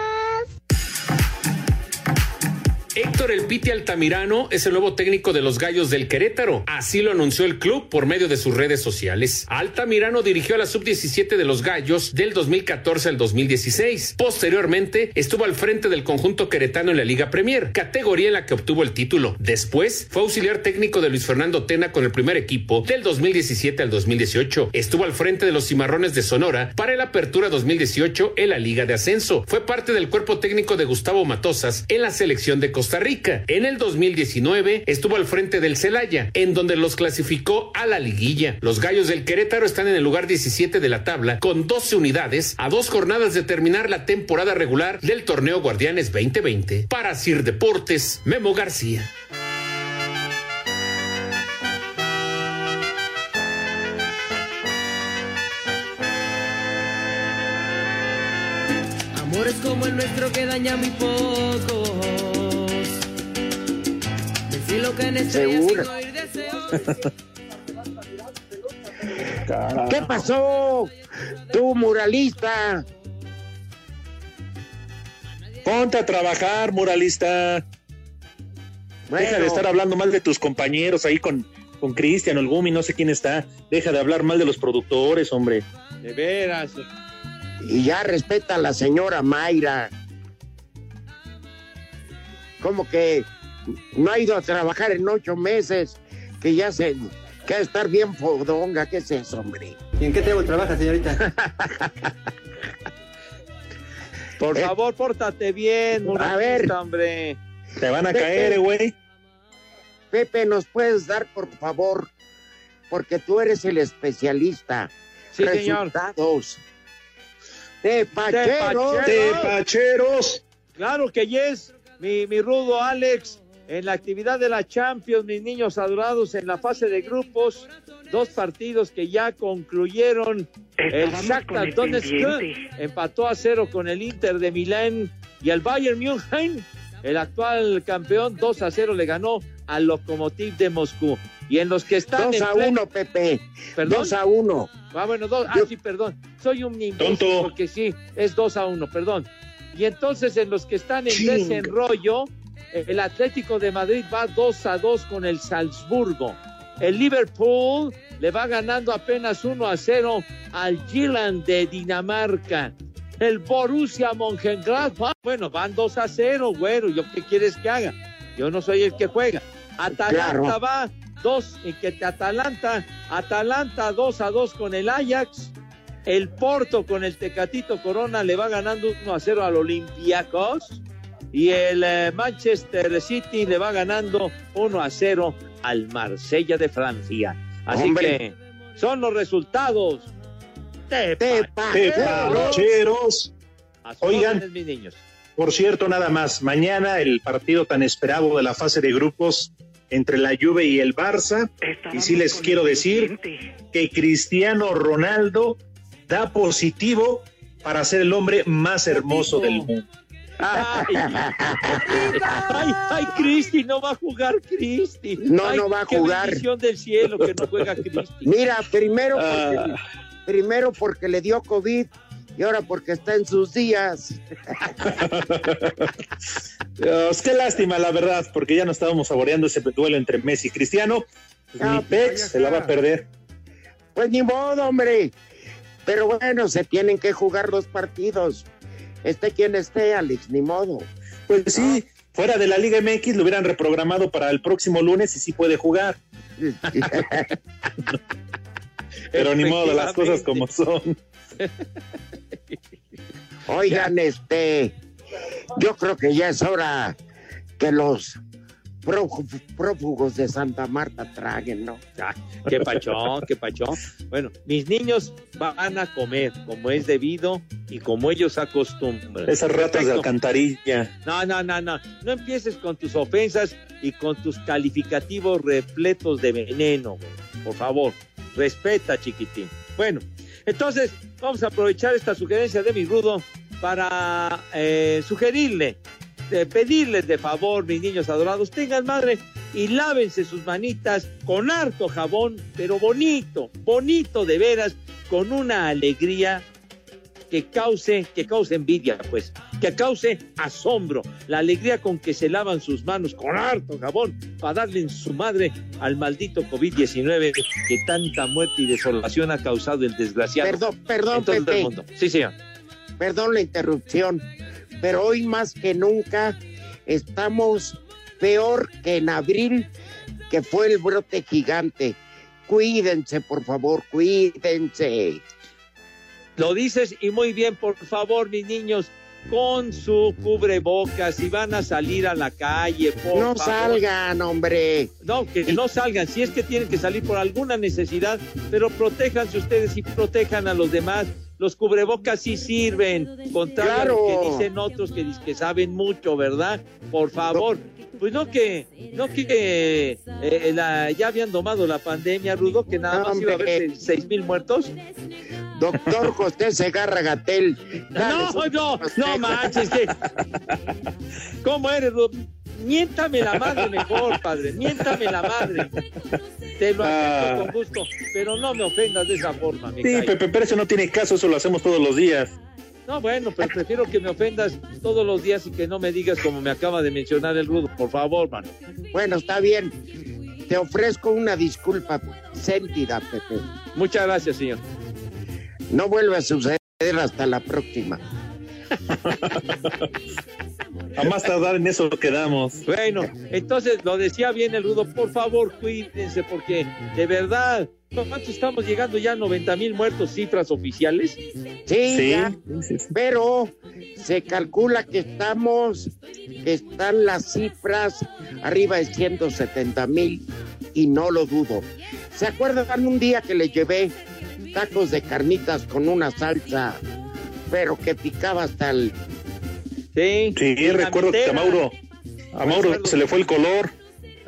En 2.97 3.11
Víctor 3.17 3.31
El 3.31 3.45
Piti 3.45 3.71
Altamirano 3.71 4.47
es 4.51 4.65
el 4.65 4.73
nuevo 4.73 4.93
técnico 4.93 5.33
de 5.33 5.41
los 5.41 5.57
Gallos 5.57 5.89
del 5.89 6.07
Querétaro. 6.07 6.63
Así 6.67 7.01
lo 7.01 7.11
anunció 7.11 7.45
el 7.45 7.57
club 7.57 7.89
por 7.89 8.05
medio 8.05 8.27
de 8.27 8.37
sus 8.37 8.55
redes 8.55 8.81
sociales. 8.81 9.45
Altamirano 9.49 10.21
dirigió 10.21 10.53
a 10.53 10.59
la 10.59 10.67
sub-17 10.67 11.35
de 11.35 11.43
los 11.43 11.63
Gallos 11.63 12.13
del 12.13 12.33
2014 12.33 13.09
al 13.09 13.17
2016. 13.17 14.15
Posteriormente 14.17 15.11
estuvo 15.15 15.45
al 15.45 15.55
frente 15.55 15.89
del 15.89 16.03
conjunto 16.03 16.47
queretano 16.47 16.91
en 16.91 16.97
la 16.97 17.05
Liga 17.05 17.31
Premier, 17.31 17.71
categoría 17.71 18.27
en 18.27 18.33
la 18.33 18.45
que 18.45 18.53
obtuvo 18.53 18.83
el 18.83 18.93
título. 18.93 19.35
Después 19.39 20.07
fue 20.09 20.21
auxiliar 20.23 20.59
técnico 20.59 21.01
de 21.01 21.09
Luis 21.09 21.25
Fernando 21.25 21.65
Tena 21.65 21.91
con 21.91 22.03
el 22.03 22.11
primer 22.11 22.37
equipo 22.37 22.83
del 22.87 23.01
2017 23.01 23.81
al 23.81 23.89
2018. 23.89 24.69
Estuvo 24.73 25.03
al 25.03 25.13
frente 25.13 25.45
de 25.45 25.51
los 25.51 25.67
Cimarrones 25.67 26.13
de 26.13 26.21
Sonora 26.21 26.73
para 26.75 26.93
el 26.93 27.01
Apertura 27.01 27.49
2018 27.49 28.33
en 28.37 28.49
la 28.49 28.59
Liga 28.59 28.85
de 28.85 28.93
Ascenso. 28.93 29.43
Fue 29.47 29.65
parte 29.65 29.93
del 29.93 30.09
cuerpo 30.09 30.39
técnico 30.39 30.77
de 30.77 30.85
Gustavo 30.85 31.25
Matosas 31.25 31.85
en 31.89 32.03
la 32.03 32.11
selección 32.11 32.59
de 32.59 32.71
Costa 32.87 32.99
Rica. 32.99 33.43
En 33.47 33.65
el 33.65 33.77
2019 33.77 34.83
estuvo 34.85 35.17
al 35.17 35.25
frente 35.25 35.59
del 35.59 35.75
Celaya, 35.75 36.31
en 36.33 36.53
donde 36.53 36.77
los 36.77 36.95
clasificó 36.95 37.69
a 37.73 37.85
la 37.85 37.99
liguilla. 37.99 38.55
Los 38.61 38.79
Gallos 38.79 39.09
del 39.09 39.25
Querétaro 39.25 39.65
están 39.65 39.89
en 39.89 39.95
el 39.95 40.05
lugar 40.05 40.25
17 40.25 40.79
de 40.79 40.87
la 40.87 41.03
tabla 41.03 41.39
con 41.39 41.67
12 41.67 41.97
unidades 41.97 42.55
a 42.57 42.69
dos 42.69 42.89
jornadas 42.89 43.33
de 43.33 43.43
terminar 43.43 43.89
la 43.89 44.05
temporada 44.05 44.53
regular 44.53 45.01
del 45.01 45.25
torneo 45.25 45.59
Guardianes 45.59 46.13
2020. 46.13 46.87
Para 46.87 47.13
Sir 47.15 47.43
Deportes, 47.43 48.21
Memo 48.23 48.53
García. 48.53 49.03
Amores 59.21 59.55
como 59.55 59.87
el 59.87 59.97
nuestro 59.97 60.31
que 60.31 60.45
daña 60.45 60.77
muy 60.77 60.89
pocos. 60.91 62.36
Lo 64.87 64.95
que 64.95 65.07
en 65.07 65.29
Seguro. 65.31 65.83
¿Qué 69.89 70.01
pasó? 70.07 70.89
Tú, 71.51 71.75
muralista. 71.75 72.85
Ponte 75.65 75.97
a 75.97 76.05
trabajar, 76.05 76.71
muralista. 76.71 77.65
Bueno. 79.09 79.25
Deja 79.25 79.39
de 79.39 79.47
estar 79.47 79.67
hablando 79.67 79.97
mal 79.97 80.09
de 80.09 80.21
tus 80.21 80.39
compañeros 80.39 81.05
ahí 81.05 81.17
con, 81.19 81.45
con 81.81 81.93
Cristian 81.93 82.37
o 82.37 82.39
el 82.39 82.47
Gumi, 82.47 82.71
no 82.71 82.81
sé 82.81 82.93
quién 82.93 83.09
está. 83.09 83.45
Deja 83.69 83.91
de 83.91 83.99
hablar 83.99 84.23
mal 84.23 84.39
de 84.39 84.45
los 84.45 84.57
productores, 84.57 85.33
hombre. 85.33 85.63
De 86.01 86.13
veras. 86.13 86.71
Y 87.67 87.83
ya 87.83 88.03
respeta 88.03 88.55
a 88.55 88.57
la 88.57 88.73
señora 88.73 89.21
Mayra. 89.21 89.89
Como 92.61 92.87
que 92.89 93.25
no 93.93 94.11
ha 94.11 94.19
ido 94.19 94.35
a 94.35 94.41
trabajar 94.41 94.91
en 94.91 95.07
ocho 95.07 95.35
meses, 95.35 95.97
que 96.41 96.55
ya 96.55 96.71
se... 96.71 96.95
que 97.45 97.53
ha 97.53 97.57
de 97.57 97.63
estar 97.63 97.87
bien 97.87 98.13
fodonga, 98.15 98.85
¿qué 98.85 98.97
es 98.97 99.11
eso, 99.11 99.39
hombre? 99.39 99.75
¿Y 99.99 100.05
en 100.05 100.13
qué 100.13 100.21
tiempo 100.21 100.43
trabaja, 100.43 100.77
señorita? 100.77 101.33
Por 104.39 104.57
favor, 104.59 104.93
pórtate 104.93 105.51
bien, 105.51 106.07
A 106.19 106.35
ver. 106.35 106.71
hombre. 106.71 107.37
Te 107.79 107.89
van 107.89 108.05
a 108.05 108.11
Pepe. 108.13 108.19
caer, 108.23 108.53
eh, 108.53 108.57
güey. 108.57 108.93
Pepe, 110.11 110.45
¿nos 110.45 110.65
puedes 110.65 111.07
dar, 111.07 111.25
por 111.33 111.47
favor? 111.49 112.07
Porque 112.89 113.19
tú 113.19 113.41
eres 113.41 113.65
el 113.65 113.77
especialista. 113.77 114.89
Sí, 115.31 115.43
señor. 115.43 115.91
Resultados. 115.91 116.57
Tepacheros. 117.81 119.05
Tepacheros. 119.05 120.45
Claro 120.73 121.11
que 121.11 121.25
yes, 121.27 121.73
mi, 121.99 122.27
mi 122.27 122.39
rudo 122.41 122.81
Alex. 122.81 123.39
En 123.67 123.85
la 123.85 123.91
actividad 123.93 124.39
de 124.39 124.47
la 124.47 124.65
Champions, 124.65 125.25
mis 125.25 125.41
niños 125.41 125.77
adorados, 125.77 126.35
en 126.35 126.47
la 126.47 126.57
fase 126.57 126.87
de 126.87 127.01
grupos, 127.01 127.67
dos 128.11 128.29
partidos 128.29 128.91
que 128.91 129.09
ya 129.09 129.33
concluyeron. 129.33 130.47
El 130.77 131.11
Shakhtar 131.11 131.73
Donetsk 131.73 132.13
empató 132.79 133.27
a 133.27 133.35
cero 133.35 133.67
con 133.69 133.89
el 133.89 134.01
Inter 134.01 134.39
de 134.39 134.51
Milán 134.51 135.11
y 135.41 135.49
el 135.49 135.59
Bayern 135.59 135.99
München, 135.99 136.63
el 137.03 137.17
actual 137.17 137.83
campeón, 137.85 138.37
2 138.37 138.61
a 138.63 138.71
0 138.71 138.93
le 138.95 139.05
ganó 139.05 139.39
al 139.67 139.85
Lokomotiv 139.85 140.55
de 140.57 140.69
Moscú. 140.69 141.17
Y 141.49 141.59
en 141.59 141.69
los 141.69 141.83
que 141.83 141.97
están 141.97 142.31
2 142.31 142.35
en 142.37 142.43
a 142.43 142.53
pleno- 142.53 142.81
1, 142.83 142.89
Pepe. 142.89 143.39
¿Perdón? 143.75 143.99
2 143.99 144.13
a 144.13 144.25
1. 144.25 144.69
Ah, 144.93 145.05
bueno, 145.05 145.27
dos. 145.27 145.45
Ah, 145.49 145.53
Yo- 145.57 145.65
sí, 145.67 145.77
perdón. 145.77 146.15
Soy 146.41 146.63
un 146.63 146.81
imbécil 146.81 147.17
Tonto. 147.19 147.41
porque 147.43 147.67
sí, 147.67 147.93
es 148.15 148.33
2 148.35 148.57
a 148.57 148.65
1, 148.65 148.87
perdón. 148.89 149.25
Y 149.77 149.85
entonces 149.85 150.35
en 150.37 150.49
los 150.49 150.65
que 150.65 150.75
están 150.75 151.05
en 151.07 151.13
Chinga. 151.13 151.33
desenrollo, 151.35 152.25
el 152.73 152.99
Atlético 152.99 153.59
de 153.59 153.71
Madrid 153.71 154.05
va 154.13 154.27
2 154.27 154.65
a 154.65 154.77
2 154.77 155.05
con 155.05 155.25
el 155.25 155.39
Salzburgo. 155.39 156.35
El 156.79 156.99
Liverpool 156.99 157.93
le 158.19 158.31
va 158.31 158.47
ganando 158.47 158.91
apenas 158.93 159.43
1 159.43 159.65
a 159.67 159.77
0 159.77 160.23
al 160.51 160.77
Gilan 160.87 161.43
de 161.43 161.65
Dinamarca. 161.65 162.73
El 163.19 163.39
Borussia 163.39 164.13
Mönchengladbach, 164.13 165.15
bueno, 165.23 165.49
van 165.49 165.73
2 165.73 165.97
a 165.97 166.07
0, 166.07 166.53
güero. 166.55 166.89
¿Yo 166.89 167.03
qué 167.13 167.23
quieres 167.23 167.57
que 167.57 167.69
haga? 167.69 167.93
Yo 168.37 168.51
no 168.51 168.61
soy 168.61 168.83
el 168.83 168.95
que 168.95 169.07
juega. 169.07 169.41
Atalanta 169.79 170.39
Claro. 170.39 170.59
va 170.59 170.89
2 171.23 171.59
y 171.63 171.73
que 171.73 171.97
Atalanta, 172.05 172.85
Atalanta 173.09 173.91
2 173.91 174.21
a 174.21 174.29
2 174.29 174.53
con 174.53 174.73
el 174.75 174.89
Ajax. 174.89 175.51
El 176.05 176.29
Porto 176.29 176.85
con 176.85 177.03
el 177.03 177.17
Tecatito 177.17 177.81
Corona 177.81 178.23
le 178.23 178.35
va 178.35 178.47
ganando 178.47 178.87
1 179.03 179.13
a 179.13 179.19
0 179.19 179.43
al 179.43 179.55
Olympiacos. 179.55 180.81
Y 181.31 181.49
el 181.49 181.83
eh, 181.83 182.11
Manchester 182.13 183.01
City 183.01 183.45
le 183.45 183.57
va 183.57 183.71
ganando 183.71 184.31
1 184.53 184.81
a 184.81 184.89
0 184.89 185.35
al 185.63 185.87
Marsella 185.89 186.57
de 186.57 186.69
Francia. 186.69 187.35
Así 187.65 187.83
Hombre. 187.83 188.17
que 188.17 188.33
son 188.75 189.01
los 189.01 189.13
resultados. 189.13 190.01
Tepacheros. 190.89 191.33
Oigan. 193.99 194.51
mis 194.53 194.65
niños. 194.65 194.95
Por 195.35 195.51
cierto, 195.51 195.87
nada 195.87 196.09
más, 196.09 196.41
mañana 196.41 196.99
el 196.99 197.19
partido 197.21 197.65
tan 197.65 197.83
esperado 197.83 198.37
de 198.37 198.43
la 198.43 198.53
fase 198.55 198.81
de 198.81 198.91
grupos 198.91 199.53
entre 199.89 200.17
la 200.17 200.31
Juve 200.39 200.65
y 200.65 200.79
el 200.79 200.95
Barça. 200.95 201.49
Y 201.93 202.01
sí 202.01 202.15
les 202.15 202.35
quiero 202.35 202.63
decir 202.63 203.19
que 203.71 203.89
Cristiano 203.89 204.73
Ronaldo 204.73 205.57
da 206.07 206.31
positivo 206.31 207.21
para 207.63 207.83
ser 207.83 208.01
el 208.01 208.13
hombre 208.13 208.43
más 208.45 208.87
hermoso 208.87 209.39
del 209.39 209.57
mundo. 209.57 209.85
Ay, 210.39 210.95
ay, 212.23 212.73
ay, 212.89 213.05
Cristi, 213.17 213.63
no 213.63 213.81
va 213.81 213.91
a 213.91 213.95
jugar 213.95 214.35
Cristi. 214.41 215.17
No, 215.23 215.47
Ay, 215.47 215.57
no 215.57 215.69
va 215.69 215.81
a 215.81 215.85
qué 215.85 215.97
jugar. 215.97 216.25
bendición 216.27 216.59
del 216.59 216.77
cielo 216.77 217.17
que 217.17 217.33
no 217.33 217.47
juega 217.47 217.75
Cristi. 217.75 218.13
Mira, 218.21 218.57
primero 218.71 219.15
porque, 219.15 219.57
Ah. 219.57 219.75
primero 220.25 220.71
porque 220.71 221.07
le 221.07 221.21
dio 221.21 221.41
COVID 221.41 221.87
y 222.37 222.43
ahora 222.43 222.61
porque 222.61 222.91
está 222.91 223.15
en 223.15 223.25
sus 223.25 223.53
días. 223.53 224.13
Dios, 226.75 227.21
qué 227.21 227.33
lástima, 227.33 227.79
la 227.79 227.91
verdad, 227.91 228.25
porque 228.33 228.55
ya 228.55 228.65
no 228.65 228.71
estábamos 228.71 229.07
saboreando 229.07 229.47
ese 229.47 229.61
duelo 229.61 229.97
entre 229.97 230.19
Messi 230.19 230.49
y 230.49 230.51
Cristiano. 230.51 231.03
Pues 231.51 231.63
mi 231.69 231.77
pues 231.81 232.09
Pex 232.09 232.21
se 232.29 232.39
la 232.39 232.49
va 232.49 232.59
a 232.59 232.67
perder. 232.67 233.07
Pues 233.93 234.09
ni 234.09 234.21
modo, 234.21 234.67
hombre. 234.67 235.11
Pero 235.85 236.05
bueno, 236.07 236.49
se 236.49 236.63
tienen 236.65 236.97
que 236.99 237.13
jugar 237.13 237.49
los 237.49 237.65
partidos. 237.65 238.45
Esté 239.03 239.31
quien 239.31 239.55
esté, 239.55 239.93
Alex, 239.93 240.29
ni 240.29 240.41
modo. 240.41 240.79
Pues 241.27 241.43
sí, 241.47 241.85
fuera 242.13 242.37
de 242.37 242.47
la 242.47 242.57
Liga 242.57 242.81
MX 242.81 243.15
lo 243.15 243.23
hubieran 243.23 243.43
reprogramado 243.43 244.11
para 244.11 244.29
el 244.29 244.41
próximo 244.41 244.81
lunes 244.81 245.15
y 245.15 245.19
sí 245.19 245.33
puede 245.33 245.57
jugar. 245.57 245.97
Pero 249.11 249.35
ni 249.35 249.45
modo, 249.45 249.73
las 249.73 249.93
cosas 249.93 250.23
como 250.23 250.47
son. 250.47 250.97
Oigan, 253.47 253.97
este, 253.99 254.73
yo 255.59 255.75
creo 255.75 255.95
que 255.95 256.13
ya 256.13 256.29
es 256.29 256.41
hora 256.41 256.95
que 257.57 257.71
los 257.71 258.19
prófugos, 259.55 260.15
de 260.15 260.27
Santa 260.27 260.67
Marta 260.67 261.11
traguen, 261.13 261.65
¿no? 261.65 261.77
Ah, 261.99 262.13
qué 262.47 262.59
pachón, 262.59 263.21
qué 263.27 263.35
pachón. 263.35 263.75
Bueno, 264.09 264.31
mis 264.45 264.69
niños 264.69 265.13
van 265.37 265.77
a 265.77 265.93
comer 265.93 266.31
como 266.45 266.69
es 266.71 266.87
debido 266.87 267.41
y 267.69 267.79
como 267.79 268.11
ellos 268.11 268.37
acostumbran. 268.37 269.29
Esas 269.29 269.51
ratas 269.51 269.85
de 269.85 269.91
alcantarilla. 269.91 270.99
No, 271.05 271.25
no, 271.25 271.43
no, 271.43 271.59
no. 271.59 271.79
No 272.03 272.11
empieces 272.11 272.55
con 272.55 272.77
tus 272.77 272.95
ofensas 272.95 273.55
y 273.81 273.91
con 273.91 274.15
tus 274.23 274.39
calificativos 274.39 275.41
repletos 275.41 276.21
de 276.21 276.31
veneno, 276.31 276.91
güey. 276.97 277.43
Por 277.43 277.55
favor, 277.55 277.93
respeta, 278.35 278.97
chiquitín. 278.99 279.49
Bueno, 279.75 279.99
entonces 280.45 280.91
vamos 281.19 281.43
a 281.43 281.47
aprovechar 281.47 281.95
esta 281.95 282.15
sugerencia 282.15 282.63
de 282.63 282.73
mi 282.73 282.85
rudo 282.85 283.21
para 283.59 284.39
eh, 284.53 285.03
sugerirle, 285.05 285.77
de 286.29 286.45
pedirles 286.45 287.07
de 287.07 287.17
favor, 287.17 287.65
mis 287.65 287.81
niños 287.81 288.09
adorados, 288.09 288.51
tengan 288.51 288.85
madre 288.85 289.17
y 289.53 289.67
lávense 289.67 290.25
sus 290.25 290.45
manitas 290.45 291.07
con 291.25 291.49
harto 291.49 291.87
jabón, 291.87 292.37
pero 292.55 292.79
bonito, 292.79 293.49
bonito 293.63 294.25
de 294.25 294.37
veras, 294.37 294.75
con 295.09 295.31
una 295.31 295.69
alegría 295.69 296.43
que 297.29 297.45
cause, 297.45 298.05
que 298.15 298.25
cause 298.25 298.55
envidia, 298.55 298.97
pues, 299.09 299.33
que 299.59 299.73
cause 299.75 300.17
asombro, 300.37 301.01
la 301.27 301.39
alegría 301.39 301.79
con 301.79 301.99
que 301.99 302.13
se 302.13 302.29
lavan 302.29 302.61
sus 302.61 302.85
manos 302.85 303.13
con 303.13 303.37
harto 303.37 303.77
jabón 303.79 304.17
para 304.39 304.61
darle 304.65 304.81
en 304.81 304.89
su 304.89 305.13
madre 305.13 305.51
al 305.79 305.97
maldito 305.97 306.41
COVID-19 306.43 307.33
que 307.33 307.77
tanta 307.85 308.27
muerte 308.27 308.53
y 308.59 308.67
desolación 308.67 309.31
ha 309.31 309.37
causado 309.41 309.85
el 309.85 309.95
desgraciado. 309.97 310.49
Perdón, 310.49 310.79
perdón, 310.85 311.17
en 311.17 311.45
todo 311.45 311.55
el 311.55 311.63
mundo. 311.63 311.85
Sí, 311.95 312.09
señor. 312.09 312.33
Perdón 312.97 313.33
la 313.33 313.41
interrupción, 313.41 314.21
pero 314.81 315.05
hoy 315.05 315.23
más 315.23 315.53
que 315.53 315.73
nunca 315.73 316.37
estamos 316.85 317.77
peor 318.19 318.69
que 318.83 318.97
en 318.97 319.09
abril, 319.09 319.67
que 320.31 320.41
fue 320.41 320.73
el 320.73 320.77
brote 320.79 321.23
gigante. 321.23 321.95
Cuídense, 322.47 323.21
por 323.21 323.43
favor, 323.43 323.83
cuídense. 323.91 325.21
Lo 326.37 326.53
dices 326.53 326.95
y 327.01 327.09
muy 327.11 327.33
bien, 327.33 327.55
por 327.55 327.75
favor, 327.75 328.29
mis 328.29 328.45
niños, 328.45 328.87
con 329.29 329.73
su 329.73 330.15
cubrebocas, 330.23 331.15
si 331.15 331.27
van 331.27 331.53
a 331.53 331.61
salir 331.63 332.07
a 332.07 332.15
la 332.15 332.31
calle, 332.31 332.91
por 332.91 333.19
No 333.19 333.35
favor. 333.35 333.37
salgan, 333.81 334.21
hombre. 334.21 334.89
No, 335.03 335.25
que 335.25 335.51
no 335.51 335.67
salgan, 335.67 336.07
si 336.07 336.21
es 336.21 336.29
que 336.29 336.43
tienen 336.43 336.69
que 336.69 336.77
salir 336.77 337.03
por 337.03 337.17
alguna 337.17 337.57
necesidad, 337.57 338.19
pero 338.49 338.69
protéjanse 338.69 339.39
ustedes 339.39 339.75
y 339.75 339.81
protejan 339.81 340.47
a 340.47 340.53
los 340.53 340.71
demás. 340.71 341.07
Los 341.39 341.55
cubrebocas 341.55 342.21
sí 342.21 342.35
sirven, 342.37 343.07
contrario 343.31 343.73
a 343.73 343.85
lo 343.85 344.05
Claro. 344.05 344.21
que 344.23 344.29
dicen 344.31 344.57
otros 344.57 344.91
que, 344.91 345.35
saben 345.35 345.71
mucho, 345.75 346.17
¿verdad? 346.17 346.61
Por 346.91 347.09
favor. 347.11 347.57
Pues 347.99 348.13
no 348.13 348.29
que, 348.29 348.67
no 348.93 349.07
que 349.07 349.97
eh, 350.21 350.51
la- 350.53 350.91
ya 350.91 351.07
habían 351.07 351.31
domado 351.31 351.65
la 351.65 351.79
pandemia, 351.79 352.35
Rudo, 352.35 352.63
que 352.63 352.77
nada 352.77 353.03
más 353.03 353.19
iba 353.19 353.31
a 353.31 353.35
haber 353.35 353.75
seis 353.75 354.07
mil 354.07 354.23
muertos. 354.23 354.71
Doctor 355.59 356.11
José 356.13 356.51
Segarra 356.51 357.01
Gatel. 357.01 357.57
No, 357.89 358.31
no, 358.51 358.79
no 358.97 359.17
manches, 359.17 359.69
que... 359.69 359.87
¿Cómo 361.43 361.69
eres? 361.69 361.91
Miéntame 362.65 363.21
la 363.21 363.37
madre 363.37 363.69
mejor, 363.69 364.19
padre, 364.21 364.51
miéntame 364.53 365.05
la 365.05 365.21
madre. 365.21 365.69
Te 366.59 366.73
lo 366.73 366.83
acepto 366.83 366.83
Ah. 366.83 367.35
con 367.37 367.51
gusto, 367.51 367.83
pero 368.13 368.35
no 368.37 368.53
me 368.55 368.63
ofendas 368.63 369.07
de 369.07 369.13
esa 369.15 369.31
forma, 369.33 369.71
me 369.71 369.83
Sí. 369.83 370.01
Pepe, 370.05 370.27
pero 370.27 370.43
eso 370.43 370.55
no 370.55 370.65
tiene 370.65 370.89
caso, 370.89 371.15
eso 371.15 371.27
lo 371.27 371.35
hacemos 371.37 371.61
todos 371.61 371.79
los 371.79 371.95
días. 371.95 372.31
No, 372.87 372.99
bueno, 373.01 373.31
pero 373.35 373.49
prefiero 373.49 373.83
que 373.85 373.99
me 373.99 374.09
ofendas 374.09 374.57
todos 374.81 375.05
los 375.05 375.21
días 375.21 375.45
y 375.45 375.51
que 375.51 375.67
no 375.67 375.77
me 375.77 375.91
digas 375.91 376.19
como 376.19 376.41
me 376.41 376.49
acaba 376.49 376.81
de 376.81 376.89
mencionar 376.89 377.35
el 377.37 377.45
Rudo, 377.45 377.69
por 377.77 377.91
favor, 377.91 378.29
mano. 378.29 378.47
Bueno, 378.91 379.17
está 379.17 379.39
bien. 379.39 379.71
Te 380.47 380.55
ofrezco 380.57 381.11
una 381.11 381.35
disculpa 381.35 382.01
sentida, 382.33 383.01
Pepe. 383.11 383.41
Muchas 383.75 384.05
gracias, 384.07 384.37
señor. 384.37 384.57
No 385.71 385.87
vuelve 385.87 386.17
a 386.17 386.21
suceder 386.21 386.57
hasta 386.99 387.25
la 387.25 387.39
próxima. 387.39 387.99
A 390.97 391.03
más 391.03 391.23
tardar 391.23 391.55
en 391.55 391.67
eso 391.67 391.89
quedamos. 391.89 392.65
Bueno, 392.65 393.03
entonces 393.31 393.83
lo 393.83 393.97
decía 393.97 394.31
bien 394.31 394.55
el 394.55 394.63
Rudo, 394.63 394.85
por 394.93 395.11
favor, 395.11 395.53
cuídense, 395.59 396.23
porque 396.23 396.65
de 396.95 397.05
verdad, 397.05 397.69
¿cuánto 397.93 398.31
estamos 398.31 398.65
llegando 398.65 398.97
ya 398.97 399.11
a 399.13 399.15
90 399.15 399.55
mil 399.57 399.73
muertos, 399.73 400.11
cifras 400.11 400.49
oficiales? 400.51 401.11
Sí, 401.65 401.95
Sí, 401.97 402.09
ya. 402.11 402.33
pero 402.93 403.49
se 403.95 404.23
calcula 404.23 404.83
que 404.83 404.99
estamos, 404.99 405.89
que 406.43 406.53
están 406.53 407.05
las 407.05 407.31
cifras 407.33 408.05
arriba 408.43 408.77
de 408.77 408.85
170 408.85 409.87
mil 409.87 410.25
y 410.73 410.87
no 410.87 411.11
lo 411.11 411.25
dudo. 411.25 411.61
¿Se 412.15 412.25
acuerdan 412.27 412.85
un 412.87 412.99
día 412.99 413.21
que 413.21 413.35
le 413.35 413.49
llevé 413.49 413.91
tacos 414.57 414.89
de 414.89 415.01
carnitas 415.03 415.63
con 415.63 415.87
una 415.87 416.09
salsa, 416.09 416.73
pero 417.51 417.77
que 417.77 417.93
picaba 417.93 418.43
hasta 418.43 418.71
el... 418.71 418.91
Sí, 419.93 420.33
Sí, 420.37 420.71
recuerdo 420.71 421.11
que 421.11 421.25
a 421.29 421.33
Mauro, 421.33 421.71
a 422.33 422.45
Mauro 422.45 422.79
se 422.85 422.97
le 422.97 423.07
fue 423.07 423.19
el 423.19 423.25
color. 423.27 423.69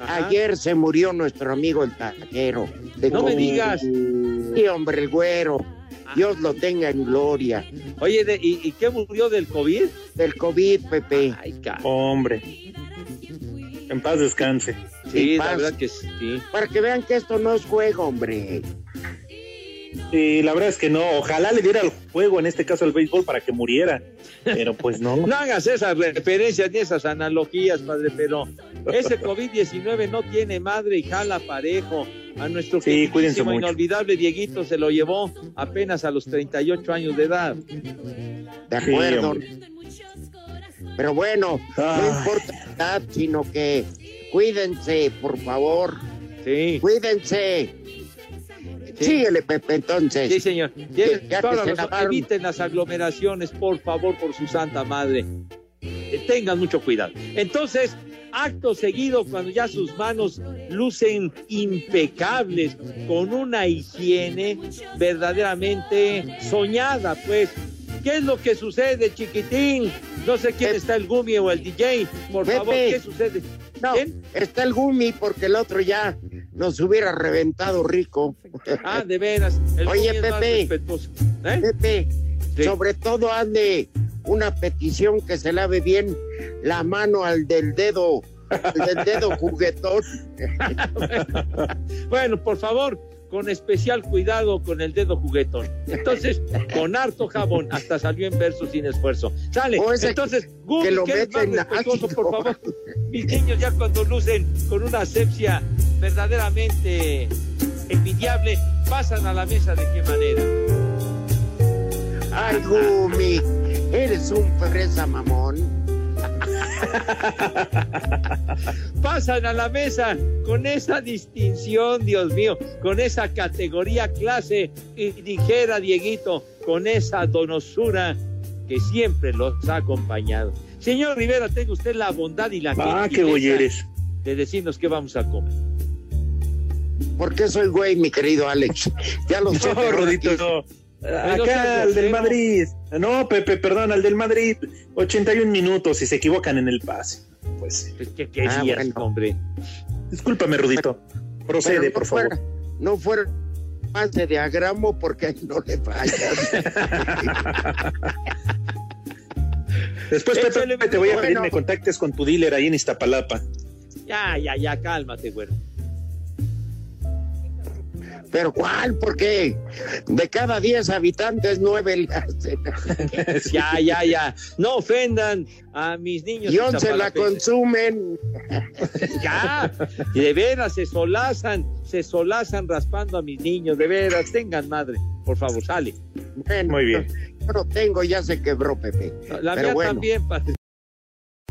Ayer 0.07 0.55
se 0.55 0.75
murió 0.75 1.13
nuestro 1.13 1.51
amigo 1.51 1.83
el 1.83 1.91
taquero. 1.95 2.69
de 2.95 3.09
No 3.09 3.23
me 3.23 3.31
COVID. 3.33 3.37
digas. 3.37 3.81
Sí, 3.81 4.67
hombre, 4.67 5.01
el 5.01 5.09
güero. 5.09 5.65
Dios 6.15 6.39
lo 6.39 6.53
tenga 6.53 6.89
en 6.89 7.05
gloria. 7.05 7.65
Oye, 7.99 8.23
de- 8.23 8.39
¿y, 8.41 8.61
y 8.63 8.71
qué 8.71 8.89
murió 8.89 9.29
del 9.29 9.45
COVID? 9.47 9.83
Del 10.15 10.35
COVID, 10.35 10.89
Pepe. 10.89 11.35
Ay, 11.43 11.53
ca- 11.63 11.79
Hombre. 11.83 12.41
En 13.89 14.01
paz 14.01 14.19
descanse. 14.19 14.75
Sí, 15.11 15.37
la 15.37 15.43
paz. 15.45 15.57
verdad 15.57 15.77
que 15.77 15.87
sí. 15.87 16.07
Para 16.51 16.67
que 16.67 16.81
vean 16.81 17.03
que 17.03 17.15
esto 17.15 17.37
no 17.39 17.53
es 17.53 17.65
juego, 17.65 18.05
hombre. 18.07 18.61
Y 20.11 20.43
la 20.43 20.53
verdad 20.53 20.69
es 20.69 20.77
que 20.77 20.89
no, 20.89 21.01
ojalá 21.17 21.51
le 21.51 21.61
diera 21.61 21.81
el 21.81 21.91
juego, 22.11 22.39
en 22.39 22.45
este 22.45 22.63
caso 22.65 22.85
al 22.85 22.91
béisbol, 22.91 23.25
para 23.25 23.41
que 23.41 23.51
muriera. 23.51 24.01
Pero 24.43 24.73
pues 24.75 24.99
no. 25.01 25.15
No 25.27 25.35
hagas 25.35 25.65
esas 25.67 25.97
referencias 25.97 26.71
ni 26.71 26.79
esas 26.79 27.05
analogías, 27.05 27.81
padre, 27.81 28.09
pero 28.15 28.47
ese 28.93 29.19
COVID-19 29.19 30.09
no 30.09 30.21
tiene 30.23 30.59
madre 30.59 30.97
y 30.99 31.03
jala 31.03 31.39
parejo. 31.39 32.07
A 32.37 32.47
nuestro 32.47 32.79
Sí, 32.79 33.09
cuídense 33.09 33.11
queridísimo, 33.41 33.51
mucho. 33.51 33.65
inolvidable 33.65 34.15
Dieguito 34.15 34.63
se 34.63 34.77
lo 34.77 34.89
llevó 34.91 35.33
apenas 35.55 36.05
a 36.05 36.11
los 36.11 36.23
38 36.25 36.93
años 36.93 37.17
de 37.17 37.23
edad. 37.23 37.55
De 37.55 38.45
Sí, 38.69 38.91
acuerdo. 38.91 39.35
Pero 40.95 41.13
bueno, 41.13 41.59
no 41.77 42.17
importa 42.19 42.53
la 42.53 42.73
edad, 42.75 43.01
sino 43.09 43.49
que 43.51 43.83
cuídense, 44.31 45.11
por 45.21 45.37
favor. 45.39 45.95
Sí, 46.45 46.77
Cuídense. 46.79 47.73
Síguele, 48.99 49.41
Pepe, 49.41 49.75
entonces. 49.75 50.31
sí, 50.31 50.39
señor. 50.39 50.71
Ya 50.91 51.05
que 51.19 51.37
toda 51.41 51.55
la 51.55 51.63
se 51.63 51.69
razón. 51.71 51.75
lavaron. 51.91 52.13
Eviten 52.13 52.43
las 52.43 52.59
aglomeraciones, 52.59 53.51
por 53.51 53.79
favor, 53.79 54.17
por 54.17 54.33
su 54.33 54.47
santa 54.47 54.83
madre. 54.83 55.25
Eh, 55.81 56.23
Tengan 56.27 56.59
mucho 56.59 56.81
cuidado. 56.81 57.13
Entonces, 57.35 57.95
acto 58.31 58.75
seguido, 58.75 59.25
cuando 59.25 59.49
ya 59.51 59.67
sus 59.67 59.95
manos 59.97 60.41
lucen 60.69 61.31
impecables, 61.47 62.77
con 63.07 63.33
una 63.33 63.67
higiene 63.67 64.57
verdaderamente 64.97 66.37
soñada, 66.49 67.15
pues. 67.25 67.49
¿Qué 68.03 68.15
es 68.15 68.23
lo 68.23 68.37
que 68.41 68.55
sucede, 68.55 69.13
chiquitín? 69.13 69.91
No 70.25 70.37
sé 70.37 70.53
quién 70.53 70.69
Pep- 70.69 70.77
está 70.77 70.95
el 70.95 71.05
Gumi 71.05 71.37
o 71.37 71.51
el 71.51 71.61
DJ. 71.61 72.07
Por 72.31 72.45
Pepe. 72.45 72.57
favor, 72.59 72.73
¿qué 72.73 72.99
sucede? 73.01 73.41
No, 73.81 73.93
¿Quién? 73.93 74.21
está 74.33 74.63
el 74.63 74.73
Gumi 74.73 75.11
porque 75.11 75.47
el 75.47 75.55
otro 75.57 75.81
ya 75.81 76.17
nos 76.53 76.79
hubiera 76.79 77.11
reventado 77.11 77.83
rico. 77.83 78.37
Ah, 78.83 79.03
de 79.05 79.17
veras. 79.17 79.59
El 79.77 79.87
Oye, 79.87 80.21
Pepe. 80.21 80.61
¿Eh? 80.61 81.61
Pepe, 81.61 82.07
Sí. 82.55 82.63
sobre 82.63 82.93
todo 82.93 83.31
hazle 83.31 83.89
una 84.25 84.53
petición 84.55 85.21
que 85.21 85.37
se 85.37 85.53
lave 85.53 85.79
bien 85.79 86.15
la 86.63 86.83
mano 86.83 87.23
al 87.23 87.47
del 87.47 87.73
dedo, 87.73 88.21
al 88.49 88.73
del 88.95 89.05
dedo 89.05 89.31
juguetón. 89.37 90.03
Bueno, 92.09 92.43
por 92.43 92.57
favor, 92.57 92.99
con 93.29 93.47
especial 93.49 94.01
cuidado 94.01 94.61
con 94.63 94.81
el 94.81 94.93
dedo 94.93 95.15
juguetón. 95.17 95.67
Entonces, 95.87 96.41
con 96.73 96.95
harto 96.95 97.27
jabón, 97.27 97.67
hasta 97.71 97.99
salió 97.99 98.27
en 98.27 98.37
verso 98.39 98.65
sin 98.65 98.85
esfuerzo. 98.87 99.31
Sale. 99.51 99.79
O 99.79 99.93
Entonces, 99.93 100.49
Gumi, 100.65 100.83
que 100.83 100.91
lo 100.91 101.03
que 101.03 101.11
eres 101.13 101.29
más 101.29 101.45
respetuoso, 101.69 102.07
por 102.09 102.31
favor. 102.31 102.59
Mis 103.11 103.25
niños 103.27 103.59
ya 103.59 103.71
cuando 103.71 104.03
lucen 104.03 104.47
con 104.67 104.83
una 104.83 104.99
asepsia 105.01 105.61
verdaderamente 105.99 107.27
envidiable, 107.89 108.57
pasan 108.89 109.25
a 109.25 109.33
la 109.33 109.45
mesa 109.45 109.75
de 109.75 109.83
qué 109.93 110.03
manera. 110.03 110.43
Ay, 112.31 112.61
Gumi, 112.61 113.41
eres 113.91 114.31
un 114.31 114.47
fresa 114.59 115.05
mamón. 115.05 115.57
Pasan 119.01 119.45
a 119.45 119.53
la 119.53 119.69
mesa 119.69 120.17
con 120.45 120.65
esa 120.65 121.01
distinción, 121.01 122.05
Dios 122.05 122.33
mío, 122.33 122.57
con 122.81 122.99
esa 122.99 123.33
categoría, 123.33 124.11
clase 124.11 124.71
y 124.95 125.11
ligera, 125.21 125.79
Dieguito, 125.79 126.43
con 126.65 126.87
esa 126.87 127.25
donosura 127.25 128.15
que 128.67 128.79
siempre 128.79 129.33
los 129.33 129.67
ha 129.67 129.77
acompañado. 129.77 130.53
Señor 130.79 131.17
Rivera, 131.17 131.49
tenga 131.49 131.73
usted 131.73 131.95
la 131.95 132.11
bondad 132.11 132.51
y 132.51 132.61
la 132.61 132.75
Ah, 132.77 133.07
qué 133.09 133.23
de 134.23 134.35
decirnos 134.35 134.77
qué 134.77 134.87
vamos 134.87 135.15
a 135.15 135.29
comer. 135.29 135.68
¿Por 137.17 137.33
qué 137.35 137.47
soy 137.47 137.67
güey, 137.67 137.95
mi 137.95 138.11
querido 138.11 138.47
Alex? 138.49 138.91
Ya 139.29 139.41
lo 139.41 139.53
sé. 139.55 139.69
No, 139.69 139.75
pero 139.75 139.91
Rodito, 139.91 140.31
aquí- 140.31 140.39
no. 140.41 140.63
Acá, 141.07 141.83
al 141.83 141.95
del. 141.95 142.09
Madrid. 142.09 142.67
No, 142.99 143.27
Pepe, 143.29 143.55
perdón, 143.57 143.91
al 143.93 144.01
del 144.01 144.15
Madrid. 144.15 144.57
81 144.95 145.49
minutos 145.49 146.01
y 146.01 146.05
se 146.05 146.15
equivocan 146.17 146.57
en 146.57 146.67
el 146.67 146.81
pase. 146.81 147.21
Pues, 147.59 147.93
¿Qué, 147.97 148.05
qué 148.07 148.29
querías, 148.29 148.57
Ah, 148.57 148.63
bueno. 148.65 148.93
hombre? 148.97 149.35
discúlpame, 150.11 150.57
Rudito. 150.57 150.99
pero 151.37 151.45
Procede, 151.47 151.87
no 151.87 151.93
por 151.93 152.05
favor. 152.05 152.27
fuera, 152.27 152.41
no 152.79 152.97
fuera 152.97 153.23
más 153.93 154.11
de 154.11 154.27
diagramo 154.27 154.97
porque 154.99 155.27
ahí 155.27 155.35
no 155.47 155.59
le 155.65 155.77
fallas. 155.77 156.51
Después, 160.11 160.39
Pepe, 160.39 160.49
Échale, 160.49 160.77
te 160.77 160.97
voy 160.97 161.09
a 161.11 161.15
pedir 161.15 161.25
bueno. 161.27 161.41
me 161.41 161.51
contactes 161.51 161.97
con 161.97 162.11
tu 162.11 162.25
dealer 162.25 162.53
ahí 162.53 162.67
en 162.67 162.73
Iztapalapa. 162.73 163.41
Ya, 164.07 164.37
ya, 164.37 164.55
ya, 164.57 164.81
cálmate, 164.81 165.29
güero. 165.31 165.53
¿Pero 168.31 168.53
cuál? 168.53 168.97
¿Por 168.97 169.15
qué? 169.15 169.57
De 170.07 170.29
cada 170.29 170.59
10 170.59 170.89
habitantes, 170.89 171.59
9 171.59 171.97
le 171.97 172.13
hacen. 172.13 172.59
Ya, 173.51 173.79
ya, 173.79 174.03
ya. 174.03 174.35
No 174.57 174.77
ofendan 174.77 175.45
a 175.73 175.97
mis 175.97 176.23
niños. 176.23 176.53
Y 176.53 176.59
11 176.59 176.97
la 176.97 177.11
consumen. 177.11 178.19
Ya, 179.23 179.71
y 180.13 180.19
de 180.19 180.33
veras 180.33 180.75
se 180.75 180.85
solazan, 180.85 181.65
se 181.83 182.03
solazan 182.03 182.67
raspando 182.67 183.17
a 183.17 183.21
mis 183.21 183.39
niños, 183.41 183.77
de 183.77 183.87
veras, 183.87 184.31
tengan 184.31 184.67
madre, 184.69 184.97
por 185.25 185.37
favor, 185.37 185.63
sale. 185.63 185.93
Bueno, 186.35 186.71
Muy 186.71 186.85
bien. 186.85 187.07
Yo 187.39 187.53
no 187.53 187.67
tengo, 187.67 188.03
ya 188.03 188.21
se 188.21 188.41
quebró, 188.41 188.79
Pepe. 188.79 189.13
La 189.41 189.55
Pero 189.55 189.69
mía 189.69 189.73
bueno. 189.73 189.91
también, 189.91 190.27
padre. 190.27 190.53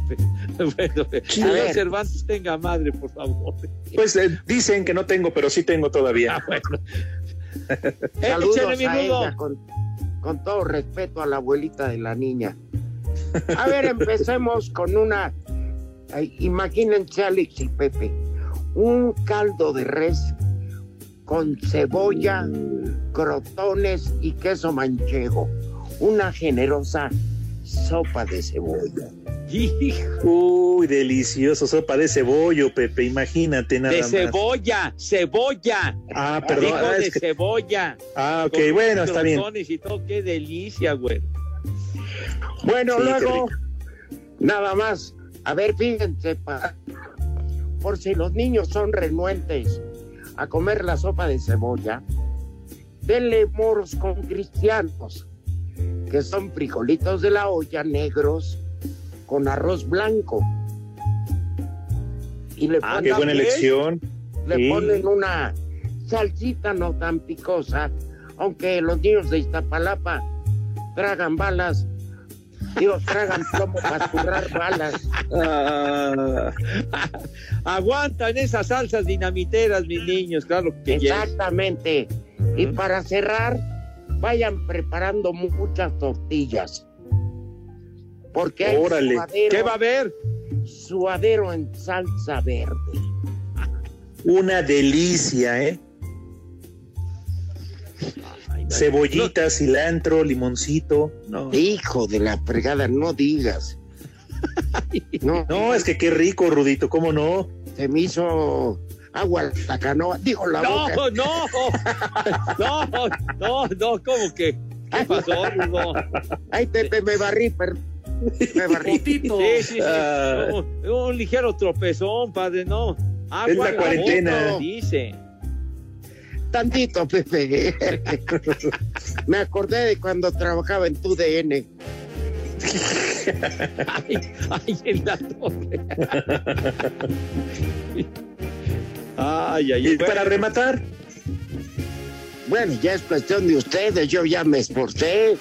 Bueno, 0.58 1.06
A 1.06 1.52
ver. 1.52 1.72
Cervantes, 1.72 2.26
tenga 2.26 2.58
madre, 2.58 2.92
por 2.92 3.10
favor. 3.10 3.54
Pues 3.94 4.16
eh, 4.16 4.38
dicen 4.46 4.84
que 4.84 4.92
no 4.92 5.06
tengo, 5.06 5.32
pero 5.32 5.48
sí 5.50 5.62
tengo 5.62 5.90
todavía. 5.90 6.36
Ah, 6.36 6.44
bueno. 6.46 6.62
Saludos 8.20 8.58
a 8.58 9.00
ella, 9.00 9.36
con, 9.36 9.58
con 10.20 10.42
todo 10.42 10.64
respeto 10.64 11.22
a 11.22 11.26
la 11.26 11.36
abuelita 11.36 11.88
de 11.88 11.98
la 11.98 12.14
niña. 12.14 12.56
A 13.56 13.68
ver, 13.68 13.84
empecemos 13.84 14.70
con 14.70 14.96
una. 14.96 15.32
ay, 16.12 16.34
imagínense, 16.40 17.24
Alex 17.24 17.60
y 17.60 17.68
Pepe, 17.68 18.12
un 18.74 19.12
caldo 19.24 19.72
de 19.72 19.84
res 19.84 20.34
con 21.24 21.56
cebolla, 21.60 22.48
crotones 23.12 24.14
y 24.20 24.32
queso 24.32 24.72
manchego. 24.72 25.48
Una 26.00 26.32
generosa 26.32 27.10
sopa 27.68 28.24
de 28.24 28.42
cebolla. 28.42 29.10
Uy, 30.22 30.86
delicioso 30.86 31.66
sopa 31.66 31.96
de 31.96 32.08
cebollo, 32.08 32.72
Pepe, 32.74 33.04
imagínate 33.04 33.80
nada 33.80 33.94
De 33.94 34.02
más. 34.02 34.10
cebolla, 34.10 34.94
cebolla. 34.98 35.96
Ah, 36.14 36.42
perdón. 36.46 36.72
Ah, 36.74 36.92
de 36.98 37.10
que- 37.10 37.20
cebolla. 37.20 37.96
ah, 38.16 38.44
ok, 38.46 38.52
Con 38.52 38.72
bueno, 38.74 39.04
está 39.04 39.22
bien. 39.22 39.40
Y 39.54 39.78
todo, 39.78 40.04
qué 40.06 40.22
delicia, 40.22 40.92
güey. 40.94 41.22
Bueno, 42.64 42.96
Sí, 42.98 43.02
luego, 43.04 43.46
nada 44.40 44.74
más. 44.74 45.14
A 45.44 45.54
ver, 45.54 45.74
fíjense, 45.76 46.34
pa- 46.36 46.74
por 47.80 47.96
si 47.96 48.14
los 48.14 48.32
niños 48.32 48.68
son 48.68 48.92
renuentes 48.92 49.80
a 50.36 50.46
comer 50.48 50.84
la 50.84 50.96
sopa 50.96 51.26
de 51.28 51.38
cebolla, 51.38 52.02
denle 53.02 53.46
moros 53.46 53.94
con 53.94 54.14
cristianos, 54.22 55.26
que 56.08 56.22
son 56.22 56.50
frijolitos 56.52 57.20
de 57.22 57.30
la 57.30 57.48
olla 57.48 57.84
negros 57.84 58.58
con 59.26 59.46
arroz 59.48 59.88
blanco. 59.88 60.40
Y 62.56 62.68
le 62.68 62.78
Ah, 62.82 62.94
ponen, 62.96 63.04
qué 63.04 63.12
buena 63.12 63.32
elección. 63.32 64.00
le 64.46 64.56
Sí. 64.56 64.68
ponen 64.70 65.06
una 65.06 65.54
salsita 66.06 66.72
no 66.74 66.92
tan 66.94 67.20
picosa, 67.20 67.90
aunque 68.38 68.80
los 68.80 69.00
niños 69.00 69.30
de 69.30 69.38
Iztapalapa 69.40 70.22
tragan 70.96 71.36
balas, 71.36 71.86
digo, 72.78 72.98
tragan 73.04 73.42
plomo 73.52 73.74
para 73.74 74.08
currar 74.08 74.50
balas. 74.52 75.08
Ah, 75.34 76.52
Aguantan 77.64 78.36
esas 78.38 78.68
salsas 78.68 79.04
dinamiteras, 79.06 79.86
mis 79.86 80.02
niños, 80.04 80.44
claro 80.46 80.74
que 80.84 80.98
yes. 80.98 81.10
Exactamente. 81.12 82.08
Y 82.56 82.66
para 82.68 83.02
cerrar, 83.02 83.58
vayan 84.20 84.66
preparando 84.66 85.32
mu- 85.32 85.50
muchas 85.50 85.96
tortillas. 85.98 86.86
Porque 88.32 88.66
hay 88.66 88.76
Órale. 88.76 89.14
suadero, 89.14 89.48
¿Qué 89.50 89.62
va 89.62 89.70
a 89.72 89.74
haber? 89.74 90.14
suadero 90.64 91.52
en 91.52 91.74
salsa 91.74 92.40
verde. 92.40 92.74
una 94.24 94.62
delicia, 94.62 95.62
¿eh? 95.62 95.78
Cebollita, 98.70 99.48
cilantro, 99.48 100.22
limoncito. 100.24 101.10
No. 101.28 101.50
Hijo 101.54 102.06
de 102.06 102.18
la 102.20 102.36
fregada, 102.44 102.88
no 102.88 103.12
digas. 103.12 103.78
No, 105.22 105.44
no, 105.48 105.74
es 105.74 105.82
que 105.82 105.98
qué 105.98 106.10
rico, 106.10 106.48
Rudito, 106.48 106.88
¿cómo 106.88 107.12
no? 107.12 107.48
se 107.76 107.88
me 107.88 108.00
hizo 108.02 108.80
agua 109.20 109.50
la 109.66 109.78
canoa, 109.78 110.18
digo 110.18 110.46
la 110.46 110.60
boca. 110.62 110.94
No, 110.96 111.10
no, 112.58 112.86
no, 112.86 112.86
no, 113.38 113.66
no, 113.68 114.02
¿cómo 114.02 114.34
que? 114.34 114.56
¿Qué 114.90 115.04
pasó, 115.06 115.50
Rudo? 115.50 115.92
Ay, 116.50 116.66
Pepe, 116.66 117.02
me 117.02 117.16
barrí, 117.16 117.50
per- 117.50 117.76
me 118.54 118.66
barrí. 118.66 118.98
Sí, 119.04 119.20
sí, 119.22 119.62
sí. 119.62 119.78
Ah. 119.82 120.46
Un, 120.52 120.88
un 120.88 121.16
ligero 121.16 121.54
tropezón, 121.56 122.32
padre, 122.32 122.64
no. 122.64 122.96
Agua 123.30 123.50
Es 123.52 123.56
la 123.58 123.68
en 123.70 123.76
cuarentena. 123.76 124.42
boca, 124.46 124.58
Dice. 124.58 125.14
Tantito, 126.50 127.06
Pepe. 127.06 127.74
me 129.26 129.38
acordé 129.38 129.84
de 129.84 130.00
cuando 130.00 130.32
trabajaba 130.32 130.86
en 130.86 130.96
tu 130.96 131.14
DN. 131.14 131.66
Ay, 134.08 134.16
ay, 134.50 134.78
en 134.84 135.04
la 135.04 135.16
torre. 135.18 135.80
Ay, 139.18 139.72
ay, 139.72 139.88
Y 139.88 139.96
para 139.98 140.22
rematar, 140.22 140.80
Bueno, 142.46 142.72
ya 142.80 142.94
es 142.94 143.02
cuestión 143.02 143.48
de 143.48 143.56
ustedes, 143.56 144.08
yo 144.08 144.24
ya 144.24 144.44
me 144.44 144.58
esforcé. 144.58 145.36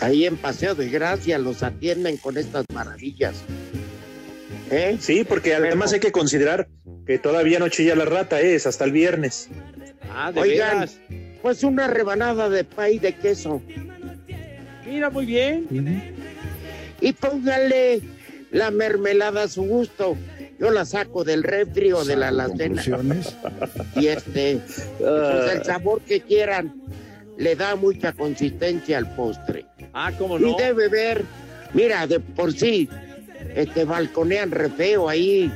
Ahí 0.00 0.26
en 0.26 0.36
Paseo 0.36 0.74
de 0.74 0.90
Gracia 0.90 1.38
los 1.38 1.62
atienden 1.62 2.16
con 2.18 2.36
estas 2.36 2.66
maravillas. 2.74 3.36
¿Eh? 4.70 4.96
sí, 4.98 5.24
porque 5.24 5.54
además 5.54 5.92
hay 5.92 6.00
que 6.00 6.10
considerar 6.10 6.68
que 7.06 7.18
todavía 7.18 7.58
no 7.58 7.68
chilla 7.68 7.94
la 7.94 8.06
rata, 8.06 8.40
¿eh? 8.40 8.56
es 8.56 8.66
hasta 8.66 8.84
el 8.84 8.92
viernes. 8.92 9.48
Ah, 10.12 10.32
de 10.32 10.40
Oigan. 10.40 10.80
veras. 10.80 10.98
Pues 11.42 11.62
una 11.62 11.86
rebanada 11.86 12.48
de 12.48 12.64
pay 12.64 12.98
de 12.98 13.14
queso. 13.14 13.62
Mira, 14.86 15.10
muy 15.10 15.26
bien. 15.26 16.12
Y 17.00 17.12
póngale 17.12 18.00
la 18.50 18.70
mermelada 18.70 19.44
a 19.44 19.48
su 19.48 19.62
gusto. 19.62 20.16
Yo 20.58 20.70
la 20.70 20.84
saco 20.84 21.24
del 21.24 21.42
refri 21.42 21.92
o 21.92 22.04
de 22.04 22.16
la 22.16 22.28
alacena. 22.28 22.82
Y 23.96 24.06
este, 24.08 24.60
pues 24.98 25.52
el 25.52 25.64
sabor 25.64 26.00
que 26.02 26.20
quieran 26.20 26.74
le 27.36 27.56
da 27.56 27.76
mucha 27.76 28.12
consistencia 28.12 28.98
al 28.98 29.14
postre. 29.14 29.66
Ah, 29.92 30.12
cómo 30.16 30.38
no. 30.38 30.48
Y 30.48 30.62
de 30.62 30.72
beber, 30.72 31.24
mira, 31.72 32.06
de 32.06 32.20
por 32.20 32.52
sí, 32.52 32.88
este 33.54 33.84
balconean 33.84 34.50
re 34.50 34.70
feo 34.70 35.08
ahí, 35.08 35.52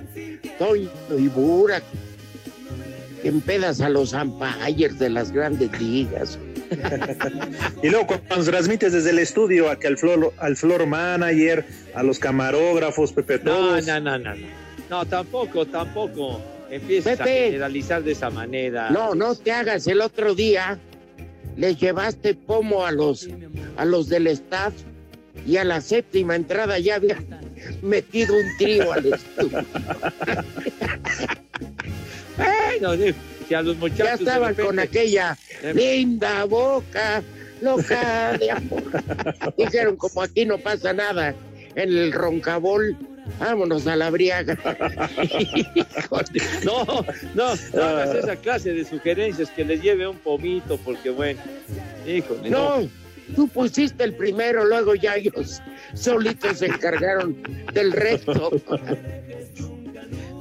Toño 0.59 0.91
y 1.17 1.29
Burak, 1.29 1.83
que 3.23 3.29
empedas 3.29 3.81
a 3.81 3.89
los 3.89 4.13
umpires 4.13 4.99
de 4.99 5.11
las 5.11 5.33
grandes 5.33 5.81
ligas. 5.81 6.39
Y 7.83 7.89
luego 7.89 8.07
cuando 8.27 8.45
transmites 8.45 8.93
desde 8.93 9.11
el 9.11 9.19
estudio 9.21 9.71
a 9.71 9.79
que 9.79 9.87
al 9.87 9.97
flor, 9.97 10.35
al 10.37 10.55
floor 10.55 10.87
manager, 10.87 11.65
a 11.95 12.03
los 12.03 12.19
camarógrafos, 12.19 13.13
Pepe, 13.13 13.39
todos. 13.39 13.87
no, 13.87 14.01
no, 14.01 14.19
no, 14.19 14.35
no. 14.35 14.35
No, 14.35 14.68
tampoco, 15.09 15.67
tampoco. 15.67 16.41
Empieces 16.71 17.21
a 17.21 17.25
generalizar 17.25 18.03
de 18.03 18.13
esa 18.13 18.31
manera. 18.31 18.91
No, 18.91 19.15
no 19.15 19.35
te 19.35 19.53
hagas, 19.53 19.87
el 19.87 20.01
otro 20.03 20.35
día 20.35 20.79
les 21.57 21.79
llevaste 21.81 22.35
pomo 22.35 22.85
a 22.85 22.93
los, 22.93 23.29
a 23.77 23.85
los 23.85 24.09
del 24.09 24.27
staff 24.29 24.75
y 25.47 25.57
a 25.57 25.65
la 25.65 25.81
séptima 25.81 26.37
entrada 26.37 26.79
ya 26.79 26.97
había 26.97 27.19
metido 27.83 28.35
un 28.35 28.57
trío 28.59 28.93
al 28.93 29.07
estudio. 29.13 29.65
Bueno, 32.37 32.95
si 33.49 33.55
a 33.55 33.63
los 33.63 33.77
muchachos. 33.79 34.07
Ya 34.07 34.15
estaban 34.15 34.51
repente- 34.51 34.63
con 34.67 34.79
aquella 34.79 35.37
linda 35.75 36.45
boca, 36.45 37.23
loca 37.61 38.37
de 38.39 38.51
amor. 38.53 38.83
Dijeron, 39.59 39.97
como 39.97 40.23
aquí 40.23 40.45
no 40.47 40.59
pasa 40.59 40.93
nada 40.93 41.35
en 41.75 41.89
el 41.89 42.13
roncabol, 42.13 42.97
vámonos 43.39 43.87
a 43.87 43.97
la 43.97 44.11
briaga. 44.11 44.57
No, 46.65 46.85
no, 47.35 47.55
no 47.75 47.83
hagas 47.83 48.15
esa 48.15 48.37
clase 48.37 48.73
de 48.73 48.85
sugerencias 48.85 49.51
que 49.51 49.65
les 49.65 49.83
lleve 49.83 50.07
un 50.07 50.19
pomito, 50.19 50.77
porque 50.79 51.11
bueno, 51.11 51.41
híjole, 52.07 52.51
no. 52.51 52.81
No, 52.81 52.89
tú 53.35 53.49
pusiste 53.49 54.05
el 54.05 54.15
primero, 54.15 54.65
luego 54.65 54.95
ya 54.95 55.17
ellos 55.17 55.61
solitos 55.95 56.59
se 56.59 56.67
encargaron 56.67 57.37
del 57.73 57.93
resto. 57.93 58.51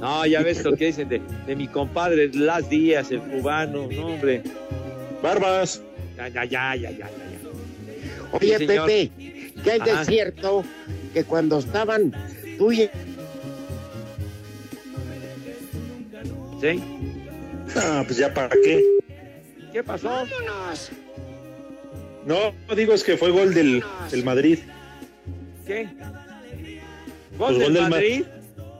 No, 0.00 0.24
ya 0.26 0.42
ves 0.42 0.62
lo 0.64 0.76
que 0.76 0.86
dicen 0.86 1.08
de, 1.08 1.20
de 1.46 1.56
mi 1.56 1.66
compadre 1.68 2.30
Las 2.32 2.68
Díaz, 2.68 3.10
el 3.10 3.20
cubano, 3.20 3.88
no, 3.90 4.06
hombre. 4.06 4.42
Barbas. 5.22 5.82
Ya, 6.16 6.28
ya, 6.28 6.44
ya, 6.44 6.76
ya, 6.76 6.90
ya, 6.90 6.98
ya. 6.98 7.08
Oye, 8.32 8.58
Sí. 8.58 8.66
Pepe, 8.66 9.10
que 9.64 9.70
hay 9.72 9.80
de 9.80 10.04
cierto 10.04 10.64
que 11.12 11.24
cuando 11.24 11.58
estaban 11.58 12.12
¿Sí? 16.60 16.82
Ah, 17.76 18.02
pues 18.06 18.18
ya 18.18 18.32
para 18.34 18.48
qué. 18.64 18.84
¿Qué 19.72 19.82
pasó? 19.82 20.24
No, 22.26 22.52
digo 22.74 22.94
es 22.94 23.04
que 23.04 23.16
fue 23.16 23.30
gol 23.30 23.54
del, 23.54 23.82
del 24.10 24.24
Madrid. 24.24 24.58
¿Qué? 25.66 25.88
Pues 27.36 27.38
¿Gol 27.38 27.58
del 27.58 27.62
gol 27.64 27.74
del 27.74 27.82
Ma- 27.84 27.88
Madrid? 27.90 28.24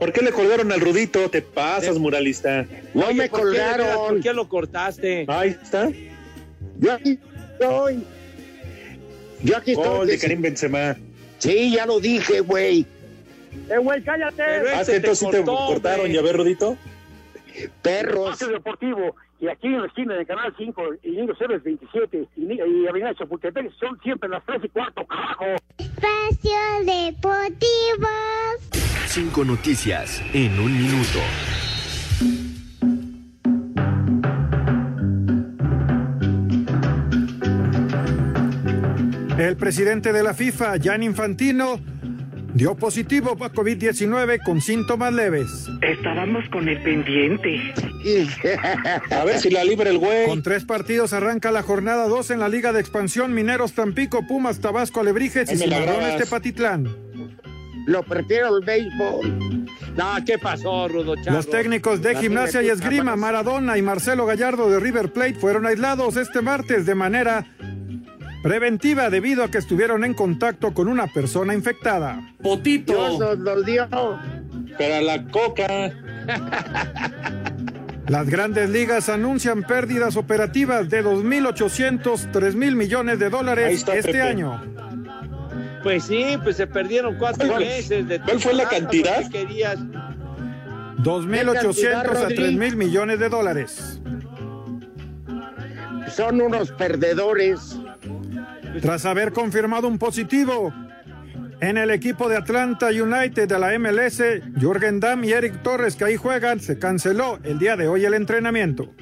¿Por 0.00 0.12
qué 0.12 0.22
le 0.22 0.30
colgaron 0.32 0.70
al 0.70 0.80
Rudito? 0.80 1.28
Te 1.28 1.42
pasas, 1.42 1.98
muralista. 1.98 2.66
No 2.94 3.06
Oye, 3.06 3.14
me 3.14 3.28
¿por 3.28 3.40
qué, 3.40 3.44
colgaron. 3.46 3.96
¿Por 3.96 4.20
qué 4.20 4.32
lo 4.32 4.48
cortaste? 4.48 5.24
Ahí 5.28 5.56
está. 5.60 5.90
Yo 6.78 6.92
aquí 6.92 7.18
estoy. 7.52 8.04
Yo 9.42 9.56
aquí 9.56 9.72
estoy. 9.72 9.86
Gol 9.88 10.06
de 10.06 10.18
Karim 10.18 10.42
Benzema. 10.42 10.96
Sí, 11.38 11.72
ya 11.74 11.86
lo 11.86 12.00
dije, 12.00 12.40
güey. 12.40 12.86
Eh, 13.70 13.78
güey, 13.78 14.02
cállate. 14.02 14.36
Pero 14.36 14.68
Ah, 14.74 14.82
entonces 14.86 15.30
te 15.30 15.44
cortó, 15.44 15.66
cortaron, 15.66 16.00
güey. 16.00 16.12
ya 16.12 16.22
ves, 16.22 16.32
Rudito. 16.36 16.76
Perros. 17.82 18.30
Espacio 18.32 18.48
Deportivo, 18.48 19.16
y 19.40 19.48
aquí 19.48 19.66
en 19.66 19.80
la 19.80 19.86
esquina 19.88 20.14
de 20.14 20.24
Canal 20.26 20.54
5, 20.56 20.82
y 21.02 21.10
Niño 21.10 21.34
Ceres 21.36 21.62
27, 21.64 22.28
y, 22.36 22.52
y 22.52 22.86
Avenida 22.86 23.14
Chapultepec, 23.14 23.72
son 23.80 23.98
siempre 24.00 24.28
las 24.28 24.44
3 24.46 24.60
y 24.64 24.68
cuarto, 24.68 25.04
carajo. 25.06 25.44
Espacio 25.78 26.58
Deportivo. 26.84 28.08
Cinco 29.06 29.44
noticias 29.44 30.22
en 30.34 30.58
un 30.60 30.72
minuto. 30.72 31.18
El 39.38 39.56
presidente 39.56 40.12
de 40.12 40.22
la 40.22 40.34
FIFA, 40.34 40.74
Jan 40.82 41.02
Infantino, 41.02 41.78
dio 42.54 42.74
positivo 42.74 43.36
a 43.44 43.52
COVID-19 43.52 44.40
con 44.44 44.60
síntomas 44.60 45.12
leves. 45.12 45.68
Estábamos 45.82 46.48
con 46.50 46.68
el 46.68 46.82
pendiente. 46.82 47.72
A 49.10 49.24
ver 49.24 49.38
si 49.38 49.50
la 49.50 49.64
libra 49.64 49.90
el 49.90 49.98
güey. 49.98 50.26
Con 50.26 50.42
tres 50.42 50.64
partidos 50.64 51.12
arranca 51.12 51.50
la 51.50 51.62
jornada 51.62 52.08
2 52.08 52.30
en 52.32 52.40
la 52.40 52.48
Liga 52.48 52.72
de 52.72 52.80
Expansión 52.80 53.34
Mineros 53.34 53.72
Tampico, 53.72 54.26
Pumas, 54.26 54.60
Tabasco, 54.60 55.00
Alebrijes 55.00 55.50
y 55.52 55.56
Cimarrones. 55.56 56.16
Tepatitlán. 56.16 56.88
Lo 57.86 58.02
prefiero 58.02 58.58
el 58.58 58.64
béisbol. 58.64 59.66
No, 59.96 60.14
¿qué 60.24 60.38
pasó, 60.38 60.88
Rudo 60.88 61.16
Charro? 61.16 61.36
Los 61.36 61.48
técnicos 61.48 62.02
de 62.02 62.14
Gimnasia 62.16 62.62
y 62.62 62.68
Esgrima. 62.68 63.16
Maradona 63.16 63.78
y 63.78 63.82
Marcelo 63.82 64.26
Gallardo 64.26 64.70
de 64.70 64.78
River 64.78 65.10
Plate 65.12 65.34
fueron 65.34 65.66
aislados 65.66 66.16
este 66.16 66.42
martes 66.42 66.84
de 66.86 66.94
manera 66.94 67.46
preventiva 68.48 69.10
debido 69.10 69.44
a 69.44 69.50
que 69.50 69.58
estuvieron 69.58 70.04
en 70.04 70.14
contacto 70.14 70.72
con 70.72 70.88
una 70.88 71.06
persona 71.06 71.52
infectada. 71.52 72.14
Dios 72.14 72.34
Potito. 72.42 73.18
nos 73.18 73.38
lo 73.40 73.62
dio. 73.62 73.86
Pero 74.78 74.94
a 74.94 75.00
la 75.02 75.22
coca. 75.26 75.66
Las 78.08 78.30
grandes 78.30 78.70
ligas 78.70 79.10
anuncian 79.10 79.64
pérdidas 79.64 80.16
operativas 80.16 80.88
de 80.88 81.04
2.800, 81.04 82.32
3.000 82.32 82.74
millones 82.74 83.18
de 83.18 83.28
dólares 83.28 83.80
está, 83.80 83.94
este 83.96 84.12
Pepe. 84.12 84.22
año. 84.22 84.62
Pues 85.82 86.04
sí, 86.04 86.38
pues 86.42 86.56
se 86.56 86.66
perdieron 86.66 87.16
cuatro 87.18 87.48
¿Cuál- 87.48 87.60
meses. 87.64 88.08
De 88.08 88.18
cuál 88.18 88.40
fue 88.40 88.54
la 88.54 88.66
cantidad? 88.66 89.24
¿qué 89.30 89.40
querías? 89.40 89.78
2.800 91.02 91.94
a 91.94 92.02
Rodri? 92.02 92.34
3.000 92.34 92.76
millones 92.76 93.18
de 93.18 93.28
dólares. 93.28 94.00
Son 96.16 96.40
unos 96.40 96.72
perdedores. 96.72 97.78
Tras 98.80 99.04
haber 99.04 99.32
confirmado 99.32 99.88
un 99.88 99.98
positivo 99.98 100.72
en 101.60 101.76
el 101.76 101.90
equipo 101.90 102.28
de 102.28 102.36
Atlanta 102.36 102.88
United 102.88 103.48
de 103.48 103.58
la 103.58 103.78
MLS, 103.78 104.22
Jürgen 104.60 105.00
Damm 105.00 105.24
y 105.24 105.32
Eric 105.32 105.62
Torres, 105.62 105.96
que 105.96 106.04
ahí 106.04 106.16
juegan, 106.16 106.60
se 106.60 106.78
canceló 106.78 107.38
el 107.42 107.58
día 107.58 107.76
de 107.76 107.88
hoy 107.88 108.04
el 108.04 108.14
entrenamiento. 108.14 108.92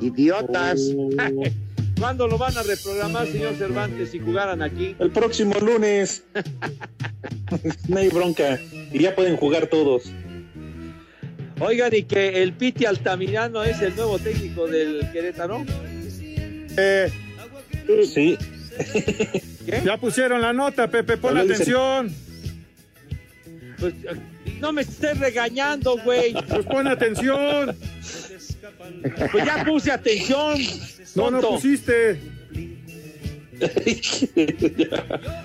Idiotas. 0.00 0.80
¿Cuándo 1.98 2.26
lo 2.26 2.36
van 2.36 2.56
a 2.58 2.62
reprogramar, 2.64 3.26
señor 3.28 3.54
Cervantes, 3.54 4.10
si 4.10 4.18
jugaran 4.18 4.62
aquí? 4.62 4.96
El 4.98 5.10
próximo 5.10 5.54
lunes. 5.60 6.24
no 7.88 7.98
hay 7.98 8.08
bronca. 8.08 8.58
Y 8.92 8.98
ya 8.98 9.14
pueden 9.14 9.36
jugar 9.36 9.68
todos. 9.68 10.12
Oigan, 11.60 11.94
y 11.94 12.02
que 12.02 12.42
el 12.42 12.52
Piti 12.52 12.84
Altamirano 12.84 13.62
es 13.62 13.80
el 13.80 13.94
nuevo 13.94 14.18
técnico 14.18 14.66
del 14.66 15.08
Querétaro. 15.12 15.64
Eh, 16.76 17.12
Sí. 18.12 18.38
ya 19.84 19.96
pusieron 19.98 20.40
la 20.40 20.52
nota, 20.52 20.88
Pepe, 20.88 21.16
pon 21.16 21.34
dicen- 21.34 21.52
atención. 21.52 22.14
Pues 23.78 23.94
no 24.60 24.72
me 24.72 24.82
estés 24.82 25.18
regañando, 25.18 25.98
güey. 25.98 26.32
Pues 26.48 26.64
pon 26.66 26.86
atención. 26.88 27.76
Pues 29.32 29.44
ya 29.44 29.64
puse 29.64 29.90
atención. 29.92 30.58
No, 31.14 31.30
no 31.30 31.40
tonto. 31.40 31.50
pusiste. 31.56 32.18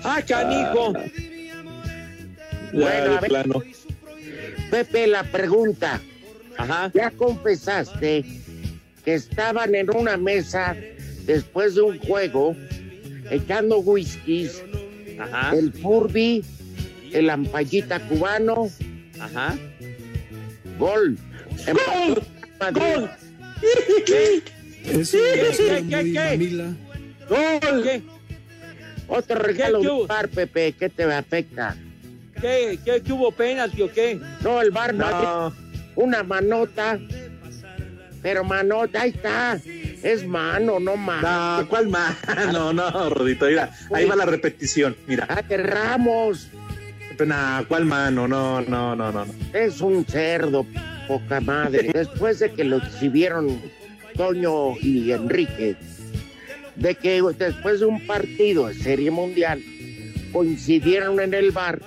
Ah, 0.04 0.20
canijo. 0.26 0.92
Ya, 0.94 2.72
Bueno, 2.72 3.16
a 3.16 3.20
ver. 3.20 3.30
plano. 3.30 3.62
Pepe, 4.70 5.06
la 5.06 5.24
pregunta. 5.24 6.00
Ajá. 6.56 6.90
Ya 6.94 7.10
confesaste 7.10 8.24
que 9.04 9.14
estaban 9.14 9.74
en 9.74 9.90
una 9.94 10.16
mesa 10.16 10.76
después 11.32 11.74
de 11.74 11.82
un 11.82 11.98
juego 11.98 12.56
echando 13.30 13.78
whiskies, 13.78 14.62
Ajá. 15.18 15.54
el 15.56 15.72
Furby, 15.72 16.44
el 17.12 17.30
Ampallita 17.30 18.00
cubano, 18.00 18.68
Ajá. 19.20 19.56
gol. 20.78 21.16
Empató 21.66 22.22
Madrid. 22.58 23.08
Es 24.84 25.10
¿Qué, 25.10 25.20
qué, 25.56 25.84
qué, 25.88 26.12
qué? 26.12 26.74
Gol. 27.28 27.82
¿Qué? 27.82 28.02
Otro 29.08 29.38
regalo 29.38 29.80
¿Qué 29.80 29.86
del 29.86 29.94
hubo? 29.96 30.06
bar, 30.06 30.28
Pepe, 30.28 30.72
¿qué 30.72 30.88
te 30.88 31.04
afecta? 31.04 31.76
¿Qué, 32.40 32.78
qué, 32.84 33.02
qué 33.02 33.12
hubo 33.12 33.30
penalti 33.32 33.82
o 33.82 33.92
qué? 33.92 34.18
No, 34.42 34.62
el 34.62 34.70
bar 34.70 34.94
no. 34.94 35.10
No. 35.10 35.54
Una 35.96 36.22
manota. 36.22 36.98
Pero 38.22 38.44
manota, 38.44 39.02
ahí 39.02 39.10
está. 39.10 39.60
Es 40.02 40.26
mano, 40.26 40.80
no 40.80 40.96
mano. 40.96 41.58
No, 41.60 41.68
¿cuál 41.68 41.88
más? 41.88 42.16
No, 42.52 42.72
no, 42.72 43.10
Rodito, 43.10 43.46
mira, 43.46 43.70
ahí 43.92 44.06
va 44.06 44.16
la 44.16 44.26
repetición, 44.26 44.96
mira. 45.06 45.26
Ah, 45.28 45.42
que 45.42 45.56
Ramos 45.56 46.48
Nah, 47.26 47.64
¿cuál 47.64 47.84
mano? 47.84 48.26
No, 48.26 48.62
no, 48.62 48.96
no, 48.96 49.12
no. 49.12 49.24
no. 49.26 49.34
es 49.52 49.80
un 49.80 50.04
cerdo, 50.06 50.64
poca 51.06 51.40
madre. 51.40 51.90
Después 51.94 52.38
de 52.38 52.52
que 52.52 52.64
lo 52.64 52.78
exhibieron 52.78 53.60
Toño 54.16 54.76
y 54.80 55.12
Enrique, 55.12 55.76
de 56.76 56.94
que 56.94 57.22
después 57.36 57.80
de 57.80 57.86
un 57.86 58.06
partido 58.06 58.68
de 58.68 58.74
Serie 58.74 59.10
Mundial 59.10 59.62
coincidieron 60.32 61.20
en 61.20 61.34
el 61.34 61.50
bar 61.50 61.80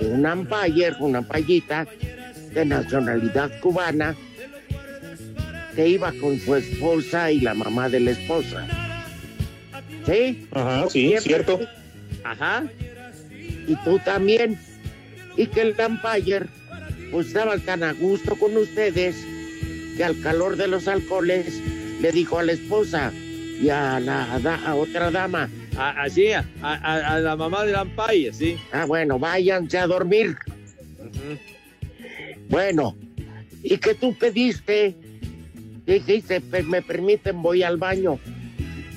un 0.00 0.24
umpire, 0.24 0.94
una 1.00 1.22
payita 1.22 1.86
de 2.52 2.64
nacionalidad 2.64 3.50
cubana 3.60 4.14
que 5.78 5.86
iba 5.86 6.10
con 6.14 6.40
su 6.40 6.56
esposa 6.56 7.30
y 7.30 7.38
la 7.38 7.54
mamá 7.54 7.88
de 7.88 8.00
la 8.00 8.10
esposa. 8.10 8.66
¿Sí? 10.04 10.48
Ajá, 10.50 10.90
sí, 10.90 11.02
Siempre. 11.10 11.20
cierto. 11.20 11.60
Ajá. 12.24 12.64
y 13.68 13.76
tú 13.84 14.00
también. 14.04 14.58
Y 15.36 15.46
que 15.46 15.60
el 15.60 15.76
umpire 15.78 16.46
pues 17.12 17.28
estaba 17.28 17.56
tan 17.58 17.84
a 17.84 17.92
gusto 17.92 18.34
con 18.34 18.56
ustedes 18.56 19.24
que 19.96 20.02
al 20.02 20.20
calor 20.20 20.56
de 20.56 20.66
los 20.66 20.88
alcoholes 20.88 21.62
le 22.02 22.10
dijo 22.10 22.40
a 22.40 22.42
la 22.42 22.52
esposa 22.54 23.12
y 23.62 23.68
a 23.68 24.00
la 24.00 24.36
da- 24.42 24.60
a 24.66 24.74
otra 24.74 25.12
dama, 25.12 25.48
A- 25.76 26.02
Así, 26.02 26.32
a, 26.32 26.44
a- 26.60 27.14
a 27.14 27.20
la 27.20 27.36
mamá 27.36 27.64
de 27.64 27.70
Lampaya, 27.70 28.32
sí. 28.32 28.56
ah 28.72 28.84
bueno, 28.84 29.16
váyanse 29.20 29.78
a 29.78 29.86
dormir. 29.86 30.36
Bueno, 32.48 32.96
¿y 33.62 33.76
que 33.78 33.94
tú 33.94 34.12
pediste? 34.18 34.96
Dijiste, 35.88 36.40
"Pe- 36.42 36.62
me 36.62 36.82
permiten, 36.82 37.40
voy 37.42 37.62
al 37.62 37.78
baño. 37.78 38.18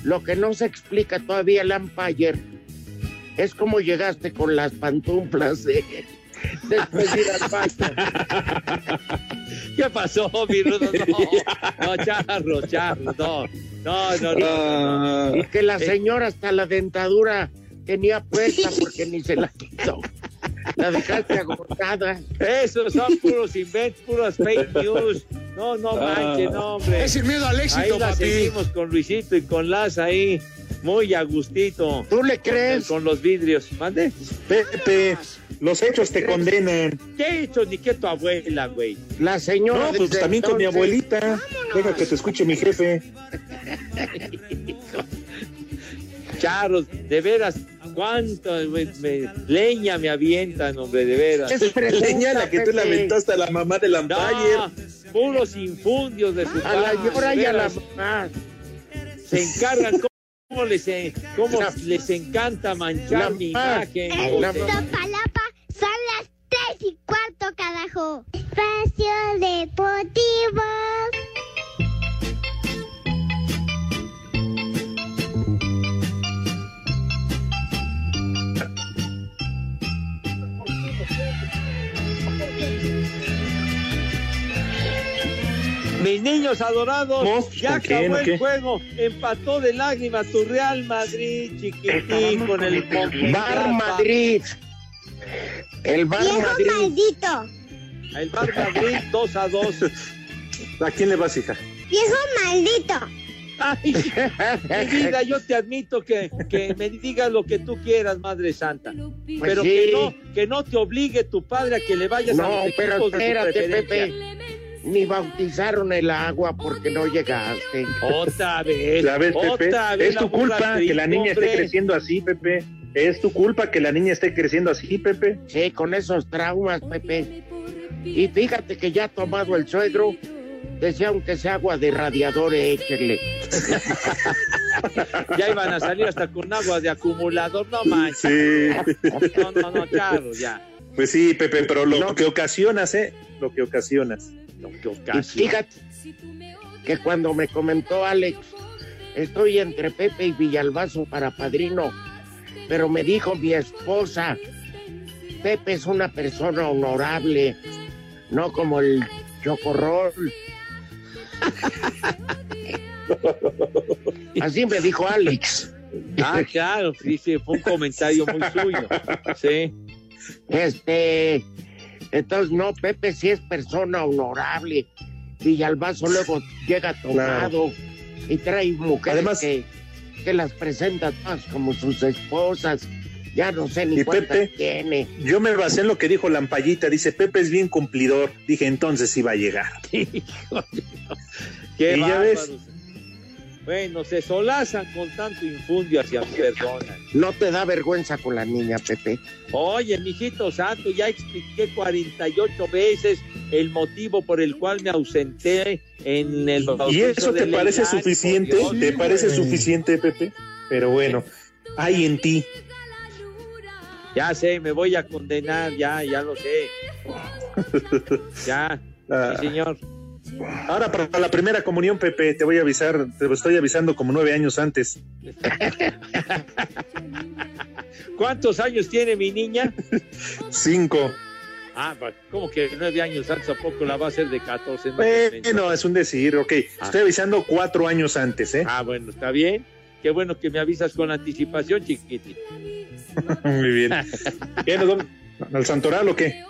Lo 0.04 0.22
que 0.22 0.36
no 0.36 0.52
se 0.52 0.66
explica 0.66 1.18
todavía 1.20 1.62
el 1.62 1.72
umpire 1.72 2.34
es 3.36 3.54
cómo 3.54 3.80
llegaste 3.80 4.32
con 4.32 4.54
las 4.56 4.72
pantuflas 4.72 5.64
de, 5.64 5.82
después 6.68 7.12
de 7.14 7.20
ir 7.22 7.26
al 7.30 7.48
baño. 7.50 8.98
¿Qué 9.76 9.88
pasó, 9.90 10.30
mi 10.48 10.62
Rudo? 10.62 10.90
No, 11.78 11.96
no, 11.96 12.04
charro, 12.04 12.66
charro, 12.66 13.14
no. 13.16 13.46
No, 13.84 14.16
no, 14.18 14.34
no. 15.30 15.36
Y 15.36 15.44
que 15.46 15.62
la 15.62 15.78
señora 15.78 16.26
hasta 16.26 16.52
la 16.52 16.66
dentadura 16.66 17.50
tenía 17.86 18.22
puesta 18.22 18.68
porque 18.78 19.06
ni 19.06 19.22
se 19.22 19.36
la 19.36 19.48
quitó. 19.48 20.00
La 20.76 20.90
dejaste 20.90 21.38
agotada. 21.38 22.20
Esos 22.38 22.92
son 22.92 23.16
puros 23.18 23.56
inventos, 23.56 24.02
puros 24.02 24.36
fake 24.36 24.74
news. 24.74 25.26
No, 25.56 25.76
no 25.76 25.96
manches, 25.96 26.50
no, 26.50 26.76
hombre. 26.76 27.04
Es 27.04 27.16
el 27.16 27.24
miedo 27.24 27.46
al 27.46 27.60
éxito, 27.60 27.80
Ahí 27.80 27.90
la 27.98 28.10
papi. 28.10 28.24
seguimos 28.24 28.68
con 28.68 28.88
Luisito 28.88 29.36
y 29.36 29.42
con 29.42 29.68
Laza 29.68 30.04
ahí, 30.04 30.40
muy 30.82 31.12
a 31.14 31.22
gustito. 31.22 32.06
¿Tú 32.08 32.22
le 32.22 32.38
crees? 32.40 32.86
Con 32.86 33.04
los 33.04 33.20
vidrios. 33.20 33.70
¿Mande? 33.78 34.12
Pepe, 34.48 35.18
los 35.60 35.82
hechos 35.82 36.10
te 36.10 36.24
condenan. 36.24 36.98
¿Qué 37.16 37.42
hecho 37.42 37.64
ni 37.66 37.78
que 37.78 37.94
tu 37.94 38.06
abuela, 38.06 38.66
güey? 38.66 38.96
La 39.20 39.38
señora. 39.38 39.92
No, 39.92 39.98
pues 39.98 40.10
también 40.10 40.42
con 40.42 40.56
mi 40.56 40.64
abuelita. 40.64 41.38
Deja 41.74 41.94
que 41.94 42.06
te 42.06 42.14
escuche 42.14 42.44
mi 42.44 42.56
jefe. 42.56 43.02
Charros, 46.38 46.86
de 47.08 47.20
veras, 47.20 47.54
cuánto 47.94 48.52
me- 48.70 48.86
me- 49.00 49.30
leña 49.48 49.98
me 49.98 50.08
avientan, 50.10 50.76
hombre, 50.78 51.04
de 51.04 51.16
veras. 51.16 51.50
Es 51.52 51.72
pregunta, 51.72 52.06
Leña 52.06 52.32
la 52.34 52.50
que 52.50 52.60
tú 52.60 52.72
le 52.72 52.82
aventaste 52.82 53.32
a 53.32 53.36
la 53.36 53.50
mamá 53.50 53.78
del 53.78 53.92
No, 53.92 53.98
Empire. 54.00 55.10
puros 55.12 55.56
infundios 55.56 56.34
de 56.34 56.44
su 56.46 56.58
A 56.64 56.74
la 56.74 56.92
padre, 56.92 57.10
llora 57.14 57.34
y 57.34 57.44
a 57.44 57.52
la 57.52 57.68
de 57.68 57.80
mamá. 57.96 58.28
Se 59.26 59.42
encargan 59.42 60.00
cómo 60.48 60.64
les, 60.64 60.86
en- 60.88 61.12
cómo 61.36 61.60
La- 61.60 61.72
les 61.84 62.10
encanta 62.10 62.74
manchar 62.74 63.18
la 63.18 63.30
mi 63.30 63.50
imagen. 63.50 64.12
En 64.12 64.40
La-. 64.40 64.50
Iztapalapa 64.50 65.42
son 65.78 65.90
las 66.18 66.30
tres 66.48 66.90
y 66.90 66.98
cuarto, 67.06 67.46
carajo. 67.56 68.24
Espacio 68.32 69.12
Deportivo. 69.38 70.62
Mis 86.02 86.22
niños 86.22 86.60
adorados, 86.60 87.50
ya 87.54 87.72
¿Con 87.72 87.80
quién, 87.80 88.02
acabó 88.04 88.18
el 88.18 88.24
qué? 88.24 88.38
juego, 88.38 88.80
empató 88.96 89.60
de 89.60 89.72
lágrimas 89.72 90.26
tu 90.30 90.44
Real 90.44 90.84
Madrid, 90.84 91.52
chiquitín, 91.60 92.46
con 92.46 92.62
el 92.62 92.82
Bar. 93.32 93.72
Madrid. 93.72 94.42
El 95.84 96.04
Bar 96.06 96.22
Viejo 96.22 96.40
Madrid. 96.40 96.66
maldito. 96.66 98.18
El 98.18 98.30
Bar 98.30 98.54
Madrid 98.54 98.96
2 99.12 99.36
a 99.36 99.48
2. 99.48 99.74
¿A 100.80 100.90
quién 100.90 101.08
le 101.08 101.16
vas, 101.16 101.36
hija? 101.36 101.56
Viejo 101.88 102.16
maldito. 102.44 102.94
Ay, 103.58 103.94
mi 104.68 104.86
vida, 104.86 105.22
yo 105.22 105.38
te 105.40 105.54
admito 105.54 106.02
que, 106.02 106.30
que 106.48 106.74
me 106.74 106.90
digas 106.90 107.30
lo 107.30 107.44
que 107.44 107.60
tú 107.60 107.76
quieras, 107.84 108.18
Madre 108.18 108.52
Santa. 108.52 108.92
Pero 109.40 109.62
sí. 109.62 109.68
que, 109.68 109.90
no, 109.92 110.14
que 110.34 110.46
no 110.48 110.64
te 110.64 110.76
obligue 110.76 111.22
tu 111.24 111.46
padre 111.46 111.76
a 111.76 111.80
que 111.80 111.94
le 111.94 112.08
vayas 112.08 112.38
a 112.40 112.42
No, 112.42 112.64
los 112.64 112.74
pero 112.76 112.98
de 112.98 113.06
espérate, 113.06 113.52
preferencia. 113.52 114.06
Pepe. 114.06 114.51
Ni 114.84 115.06
bautizaron 115.06 115.92
el 115.92 116.10
agua 116.10 116.56
porque 116.56 116.90
no 116.90 117.06
llegaste. 117.06 117.86
Otra 118.02 118.62
vez, 118.64 119.06
A 119.06 119.18
ver, 119.18 119.32
otra 119.36 119.56
Pepe, 119.56 119.96
vez 119.98 120.08
es 120.10 120.14
la 120.16 120.20
tu 120.22 120.30
culpa 120.30 120.78
que 120.78 120.94
la 120.94 121.06
niña 121.06 121.32
esté 121.32 121.52
creciendo 121.54 121.94
así, 121.94 122.20
Pepe. 122.20 122.64
Es 122.94 123.20
tu 123.20 123.32
culpa 123.32 123.70
que 123.70 123.80
la 123.80 123.92
niña 123.92 124.12
esté 124.12 124.34
creciendo 124.34 124.70
así, 124.70 124.98
Pepe. 124.98 125.38
Sí, 125.46 125.70
con 125.70 125.94
esos 125.94 126.28
traumas, 126.28 126.80
Pepe. 126.82 127.42
Y 128.04 128.28
fíjate 128.28 128.76
que 128.76 128.90
ya 128.92 129.04
ha 129.04 129.08
tomado 129.08 129.56
el 129.56 129.66
suegro. 129.68 130.14
Decía, 130.80 131.08
aunque 131.08 131.36
sea 131.36 131.54
agua 131.54 131.78
de 131.78 131.90
radiador, 131.92 132.52
échele. 132.54 133.20
Ya 135.38 135.50
iban 135.50 135.72
a 135.72 135.78
salir 135.78 136.06
hasta 136.06 136.26
con 136.28 136.52
agua 136.52 136.80
de 136.80 136.88
acumulador, 136.90 137.68
no 137.68 137.84
manches. 137.84 138.20
Sí. 138.20 138.96
No, 139.38 139.52
no, 139.52 139.70
no, 139.70 139.86
claro, 139.86 140.32
ya. 140.32 140.60
Pues 140.96 141.10
sí, 141.10 141.34
Pepe, 141.34 141.64
pero 141.64 141.84
lo 141.86 141.98
No. 142.00 142.14
que 142.14 142.24
ocasionas, 142.24 142.94
¿eh? 142.94 143.12
Lo 143.40 143.52
que 143.52 143.62
ocasionas. 143.62 144.30
Lo 144.62 144.70
que 144.70 144.88
Y 144.88 144.92
ocasiona. 144.92 145.22
fíjate 145.22 145.76
que 146.84 146.98
cuando 146.98 147.34
me 147.34 147.48
comentó 147.48 148.04
Alex, 148.06 148.38
estoy 149.16 149.58
entre 149.58 149.90
Pepe 149.90 150.26
y 150.26 150.32
Villalbazo 150.32 151.04
para 151.04 151.36
padrino, 151.36 151.92
pero 152.68 152.88
me 152.88 153.02
dijo 153.02 153.34
mi 153.34 153.54
esposa, 153.54 154.36
Pepe 155.42 155.72
es 155.72 155.86
una 155.86 156.12
persona 156.12 156.68
honorable, 156.68 157.56
no 158.30 158.52
como 158.52 158.80
el 158.80 159.04
chocorrol. 159.42 160.12
Así 164.40 164.66
me 164.66 164.80
dijo 164.80 165.06
Alex. 165.08 165.74
Ah, 166.22 166.42
claro, 166.50 166.92
sí, 166.94 167.18
sí, 167.18 167.38
fue 167.38 167.56
un 167.56 167.62
comentario 167.62 168.24
muy 168.26 168.40
suyo. 168.50 168.86
Sí. 169.36 169.74
Este, 170.48 171.44
entonces 172.12 172.52
no, 172.52 172.72
Pepe 172.74 173.12
sí 173.12 173.30
es 173.30 173.40
persona 173.40 174.04
honorable. 174.04 174.86
Villalbazo 175.40 176.06
luego 176.06 176.40
llega 176.68 176.94
tomado 177.02 177.72
y 178.28 178.36
trae 178.36 178.70
mujeres 178.72 179.14
Además- 179.14 179.40
que, 179.40 179.64
que 180.24 180.32
las 180.32 180.52
presenta 180.52 181.10
todas 181.10 181.42
como 181.46 181.72
sus 181.74 182.02
esposas. 182.02 182.88
Ya 183.34 183.50
no 183.50 183.66
sé 183.66 183.86
ni 183.86 184.04
cuántas 184.04 184.36
Pepe. 184.36 184.56
tiene. 184.58 185.08
Yo 185.24 185.40
me 185.40 185.56
basé 185.56 185.80
en 185.80 185.86
lo 185.88 185.96
que 185.96 186.06
dijo 186.06 186.28
Lampallita. 186.28 186.90
Dice, 186.90 187.12
Pepe 187.12 187.40
es 187.40 187.48
bien 187.50 187.68
cumplidor. 187.68 188.30
Dije, 188.46 188.66
entonces 188.66 189.08
sí 189.10 189.22
va 189.22 189.30
a 189.30 189.36
llegar. 189.36 189.72
Qué 189.90 191.96
Y 191.96 192.00
ya 192.00 192.18
ves. 192.18 192.50
Bueno, 193.64 194.02
se 194.02 194.20
solazan 194.20 194.92
con 194.92 195.08
tanto 195.16 195.44
infundio 195.46 196.00
hacia 196.00 196.20
mi 196.22 196.32
persona. 196.36 196.96
No 197.14 197.32
te 197.32 197.50
da 197.52 197.64
vergüenza 197.64 198.18
con 198.18 198.34
la 198.34 198.44
niña, 198.44 198.76
Pepe. 198.78 199.18
Oye, 199.52 199.98
mijito 199.98 200.50
santo, 200.50 200.90
ya 200.90 201.08
expliqué 201.08 201.72
48 201.74 202.68
veces 202.72 203.20
el 203.52 203.70
motivo 203.70 204.20
por 204.22 204.40
el 204.40 204.56
cual 204.58 204.82
me 204.82 204.90
ausenté 204.90 205.80
en 206.04 206.48
el 206.48 206.66
¿Y 206.90 207.02
eso 207.02 207.32
te 207.32 207.46
parece 207.46 207.84
suficiente? 207.84 208.56
Dios. 208.56 208.78
¿Te 208.78 208.92
parece 208.94 209.30
suficiente, 209.30 209.96
Pepe? 209.98 210.32
Pero 210.68 210.90
bueno, 210.90 211.22
hay 211.76 212.04
en 212.04 212.18
ti. 212.20 212.44
Ya 214.16 214.34
sé, 214.34 214.58
me 214.60 214.72
voy 214.72 214.94
a 214.96 215.06
condenar, 215.06 215.72
ya, 215.76 216.02
ya 216.04 216.22
lo 216.22 216.34
sé. 216.36 216.66
Ya, 218.46 218.80
Ah. 219.10 219.36
sí, 219.38 219.46
señor. 219.46 219.76
Ahora 220.68 220.90
para 220.90 221.18
la 221.18 221.30
primera 221.30 221.62
comunión, 221.62 221.98
Pepe, 221.98 222.34
te 222.34 222.44
voy 222.44 222.58
a 222.58 222.62
avisar, 222.62 223.06
te 223.18 223.26
lo 223.26 223.34
estoy 223.34 223.56
avisando 223.56 223.94
como 223.96 224.12
nueve 224.12 224.32
años 224.32 224.58
antes. 224.58 224.98
¿Cuántos 228.16 228.60
años 228.60 228.88
tiene 228.88 229.16
mi 229.16 229.30
niña? 229.30 229.72
Cinco. 230.50 231.10
Ah, 231.74 231.94
pa- 231.98 232.12
¿cómo 232.30 232.50
que 232.50 232.70
nueve 232.78 233.00
años 233.00 233.30
antes? 233.30 233.48
¿A 233.48 233.54
poco 233.54 233.84
la 233.84 233.96
va 233.96 234.06
a 234.06 234.08
hacer 234.10 234.28
de 234.28 234.40
14? 234.40 234.90
No, 234.90 234.96
Bueno, 234.96 235.72
es 235.72 235.84
un 235.84 235.92
decir, 235.94 236.36
ok. 236.36 236.52
Estoy 236.82 237.00
avisando 237.02 237.44
cuatro 237.44 237.88
años 237.88 238.16
antes, 238.16 238.54
¿eh? 238.54 238.64
Ah, 238.66 238.82
bueno, 238.82 239.10
está 239.10 239.30
bien. 239.30 239.64
Qué 240.02 240.10
bueno 240.10 240.38
que 240.38 240.50
me 240.50 240.58
avisas 240.58 240.92
con 240.92 241.10
anticipación, 241.10 241.84
chiquitín. 241.84 242.36
Muy 243.44 243.70
bien. 243.70 243.92
¿Qué, 244.64 244.76
nos 244.78 244.88
vamos 244.88 245.06
¿Al 245.52 245.66
Santoral 245.66 246.08
o 246.08 246.14
qué? 246.16 246.44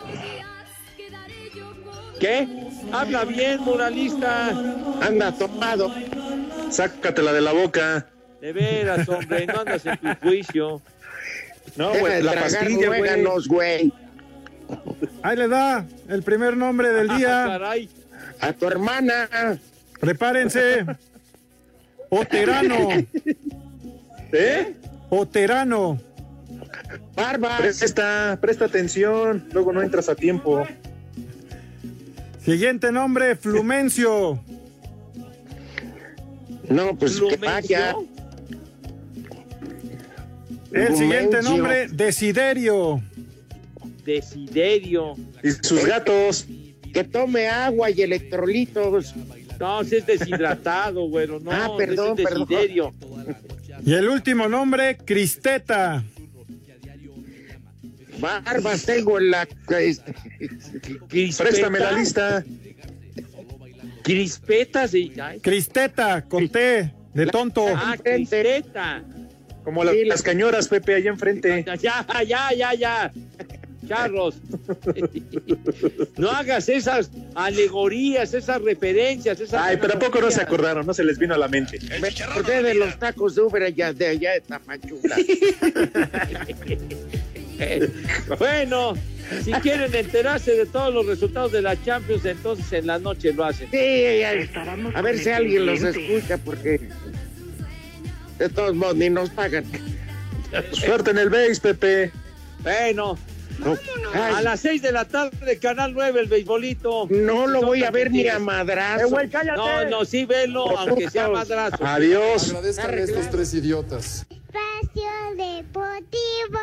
¿Qué? 2.23 2.47
Habla 2.93 3.25
bien, 3.25 3.61
moralista. 3.63 4.51
Anda 5.01 5.33
tomado. 5.33 5.93
Sácatela 6.71 7.33
de 7.33 7.41
la 7.41 7.51
boca. 7.53 8.07
De 8.41 8.53
veras, 8.53 9.09
hombre, 9.09 9.45
no 9.45 9.59
andas 9.61 9.85
en 9.85 9.99
tu 9.99 10.09
juicio. 10.23 10.81
No, 11.75 11.91
güey, 11.99 12.15
de 12.15 12.23
la 12.23 12.31
tragar 12.33 12.51
pastilla, 12.61 12.87
güey. 12.87 13.25
güey. 13.49 13.93
Ahí 15.25 15.37
le 15.37 15.49
da 15.49 15.85
el 16.09 16.23
primer 16.23 16.57
nombre 16.57 16.91
del 16.91 17.11
Ah, 17.11 17.17
día. 17.17 17.45
caray. 17.49 17.89
A 18.41 18.53
tu 18.53 18.69
hermana. 18.69 19.29
Prepárense. 19.99 20.87
Oterano. 22.09 22.89
¿Eh? 24.33 24.75
Oterano. 25.11 26.01
Barbas. 27.17 27.61
Presta, 27.61 28.39
presta 28.41 28.67
atención. 28.67 29.45
Luego 29.53 29.73
no 29.73 29.83
entras 29.83 30.09
a 30.09 30.15
tiempo. 30.15 30.65
Siguiente 32.45 32.91
nombre, 32.91 33.37
Flumencio. 33.37 34.43
No, 36.69 36.97
pues 36.97 37.21
que 37.21 37.37
vaya. 37.37 37.95
El 40.73 40.97
siguiente 40.97 41.43
nombre, 41.43 41.89
Desiderio. 41.89 43.03
Desiderio. 44.05 45.15
Y 45.43 45.51
sus 45.51 45.85
gatos. 45.85 46.47
Que 46.93 47.05
tome 47.05 47.49
agua 47.49 47.91
y 47.91 48.03
electrolitos. 48.03 49.15
No, 49.59 49.85
si 49.85 49.97
es 49.97 50.07
deshidratado, 50.07 51.09
güero. 51.09 51.39
No, 51.41 51.51
Ah, 51.53 51.71
perdón, 51.77 52.19
es 52.19 52.25
perdón. 52.25 52.47
desiderio. 52.49 52.95
Y 53.85 53.95
el 53.95 54.09
último 54.09 54.49
nombre, 54.49 54.97
Cristeta. 54.97 56.03
Barbas 58.23 58.85
tengo 58.87 59.19
en 59.19 59.31
la. 59.33 59.47
Crispeta. 61.09 61.51
Préstame 61.51 61.79
la 61.81 61.93
lista. 61.93 62.45
Crispetas 64.03 64.95
y... 64.95 65.13
ay, 65.21 65.39
Cristeta, 65.41 66.23
con 66.25 66.49
T, 66.49 66.93
de 67.15 67.27
tonto. 67.27 67.65
Ah, 67.69 67.97
crispeta. 68.03 69.03
Como 69.63 69.85
la- 69.85 69.93
Sí, 69.93 70.03
la- 70.03 70.09
las 70.15 70.23
cañoras, 70.23 70.67
Pepe, 70.69 70.95
allá 70.97 71.11
enfrente. 71.11 71.65
Ya, 71.81 72.05
ya, 72.27 72.49
ya, 72.57 72.75
ya. 72.75 73.13
Charros. 73.87 74.37
No 76.17 76.31
hagas 76.31 76.69
esas 76.69 77.11
alegorías, 77.35 78.33
esas 78.35 78.61
referencias, 78.63 79.41
esas. 79.41 79.61
Ay, 79.63 79.79
pero 79.81 79.95
¿a 79.95 79.99
poco 79.99 80.21
no 80.21 80.31
se 80.31 80.41
acordaron? 80.41 80.87
No 80.87 80.95
se 80.95 81.05
les 81.05 81.19
vino 81.19 81.35
a 81.35 81.39
la 81.39 81.49
mente. 81.49 81.79
Me 82.01 82.09
acordé 82.09 82.63
de 82.63 82.75
los 82.75 82.99
tacos 82.99 83.35
de 83.35 83.43
Uber 83.43 83.63
allá 83.63 83.93
de 83.93 84.07
allá 84.07 84.33
de 84.33 84.41
Tapachula. 84.43 85.17
Bueno, 88.39 88.95
si 89.45 89.53
quieren 89.53 89.95
enterarse 89.95 90.53
de 90.53 90.67
todos 90.67 90.93
los 90.93 91.07
resultados 91.07 91.53
de 91.53 91.63
la 91.63 91.81
Champions, 91.83 92.25
entonces 92.25 92.73
en 92.73 92.87
la 92.87 92.99
noche 92.99 93.33
lo 93.33 93.45
hacen. 93.45 93.69
Sí, 93.71 94.23
a, 94.23 94.99
a 94.99 95.03
ver 95.03 95.19
si 95.19 95.31
alguien 95.31 95.67
los 95.67 95.83
escucha 95.83 96.39
porque 96.39 96.81
de 98.39 98.49
todos 98.49 98.75
modos 98.75 98.97
ni 98.97 99.11
nos 99.11 99.31
pagan. 99.31 99.65
Suerte 100.73 101.13
en 101.13 101.19
el 101.19 101.31
base, 101.31 101.61
Pepe. 101.61 102.13
Bueno. 102.63 103.19
Ay. 104.15 104.35
A 104.35 104.43
las 104.43 104.61
6 104.61 104.83
de 104.83 104.93
la 104.93 105.05
tarde, 105.05 105.59
Canal 105.59 105.93
9, 105.93 106.21
el 106.21 106.27
beisbolito. 106.27 107.07
No 107.11 107.47
lo 107.47 107.63
voy 107.63 107.85
a 107.85 107.91
ver 107.91 108.11
ni 108.11 108.27
a 108.29 108.39
madrazo. 108.39 109.07
Eh, 109.07 109.09
güey. 109.09 109.31
No, 109.57 109.85
no, 109.85 110.05
sí, 110.05 110.25
velo, 110.25 110.77
aunque 110.79 111.11
sea 111.11 111.29
madrazo. 111.29 111.85
Adiós. 111.85 112.49
Agradezcan 112.49 112.91
a 112.91 113.03
estos 113.03 113.31
tres 113.31 113.55
idiotas. 113.55 114.27
Espacio 114.31 115.11
Deportivo. 115.37 116.59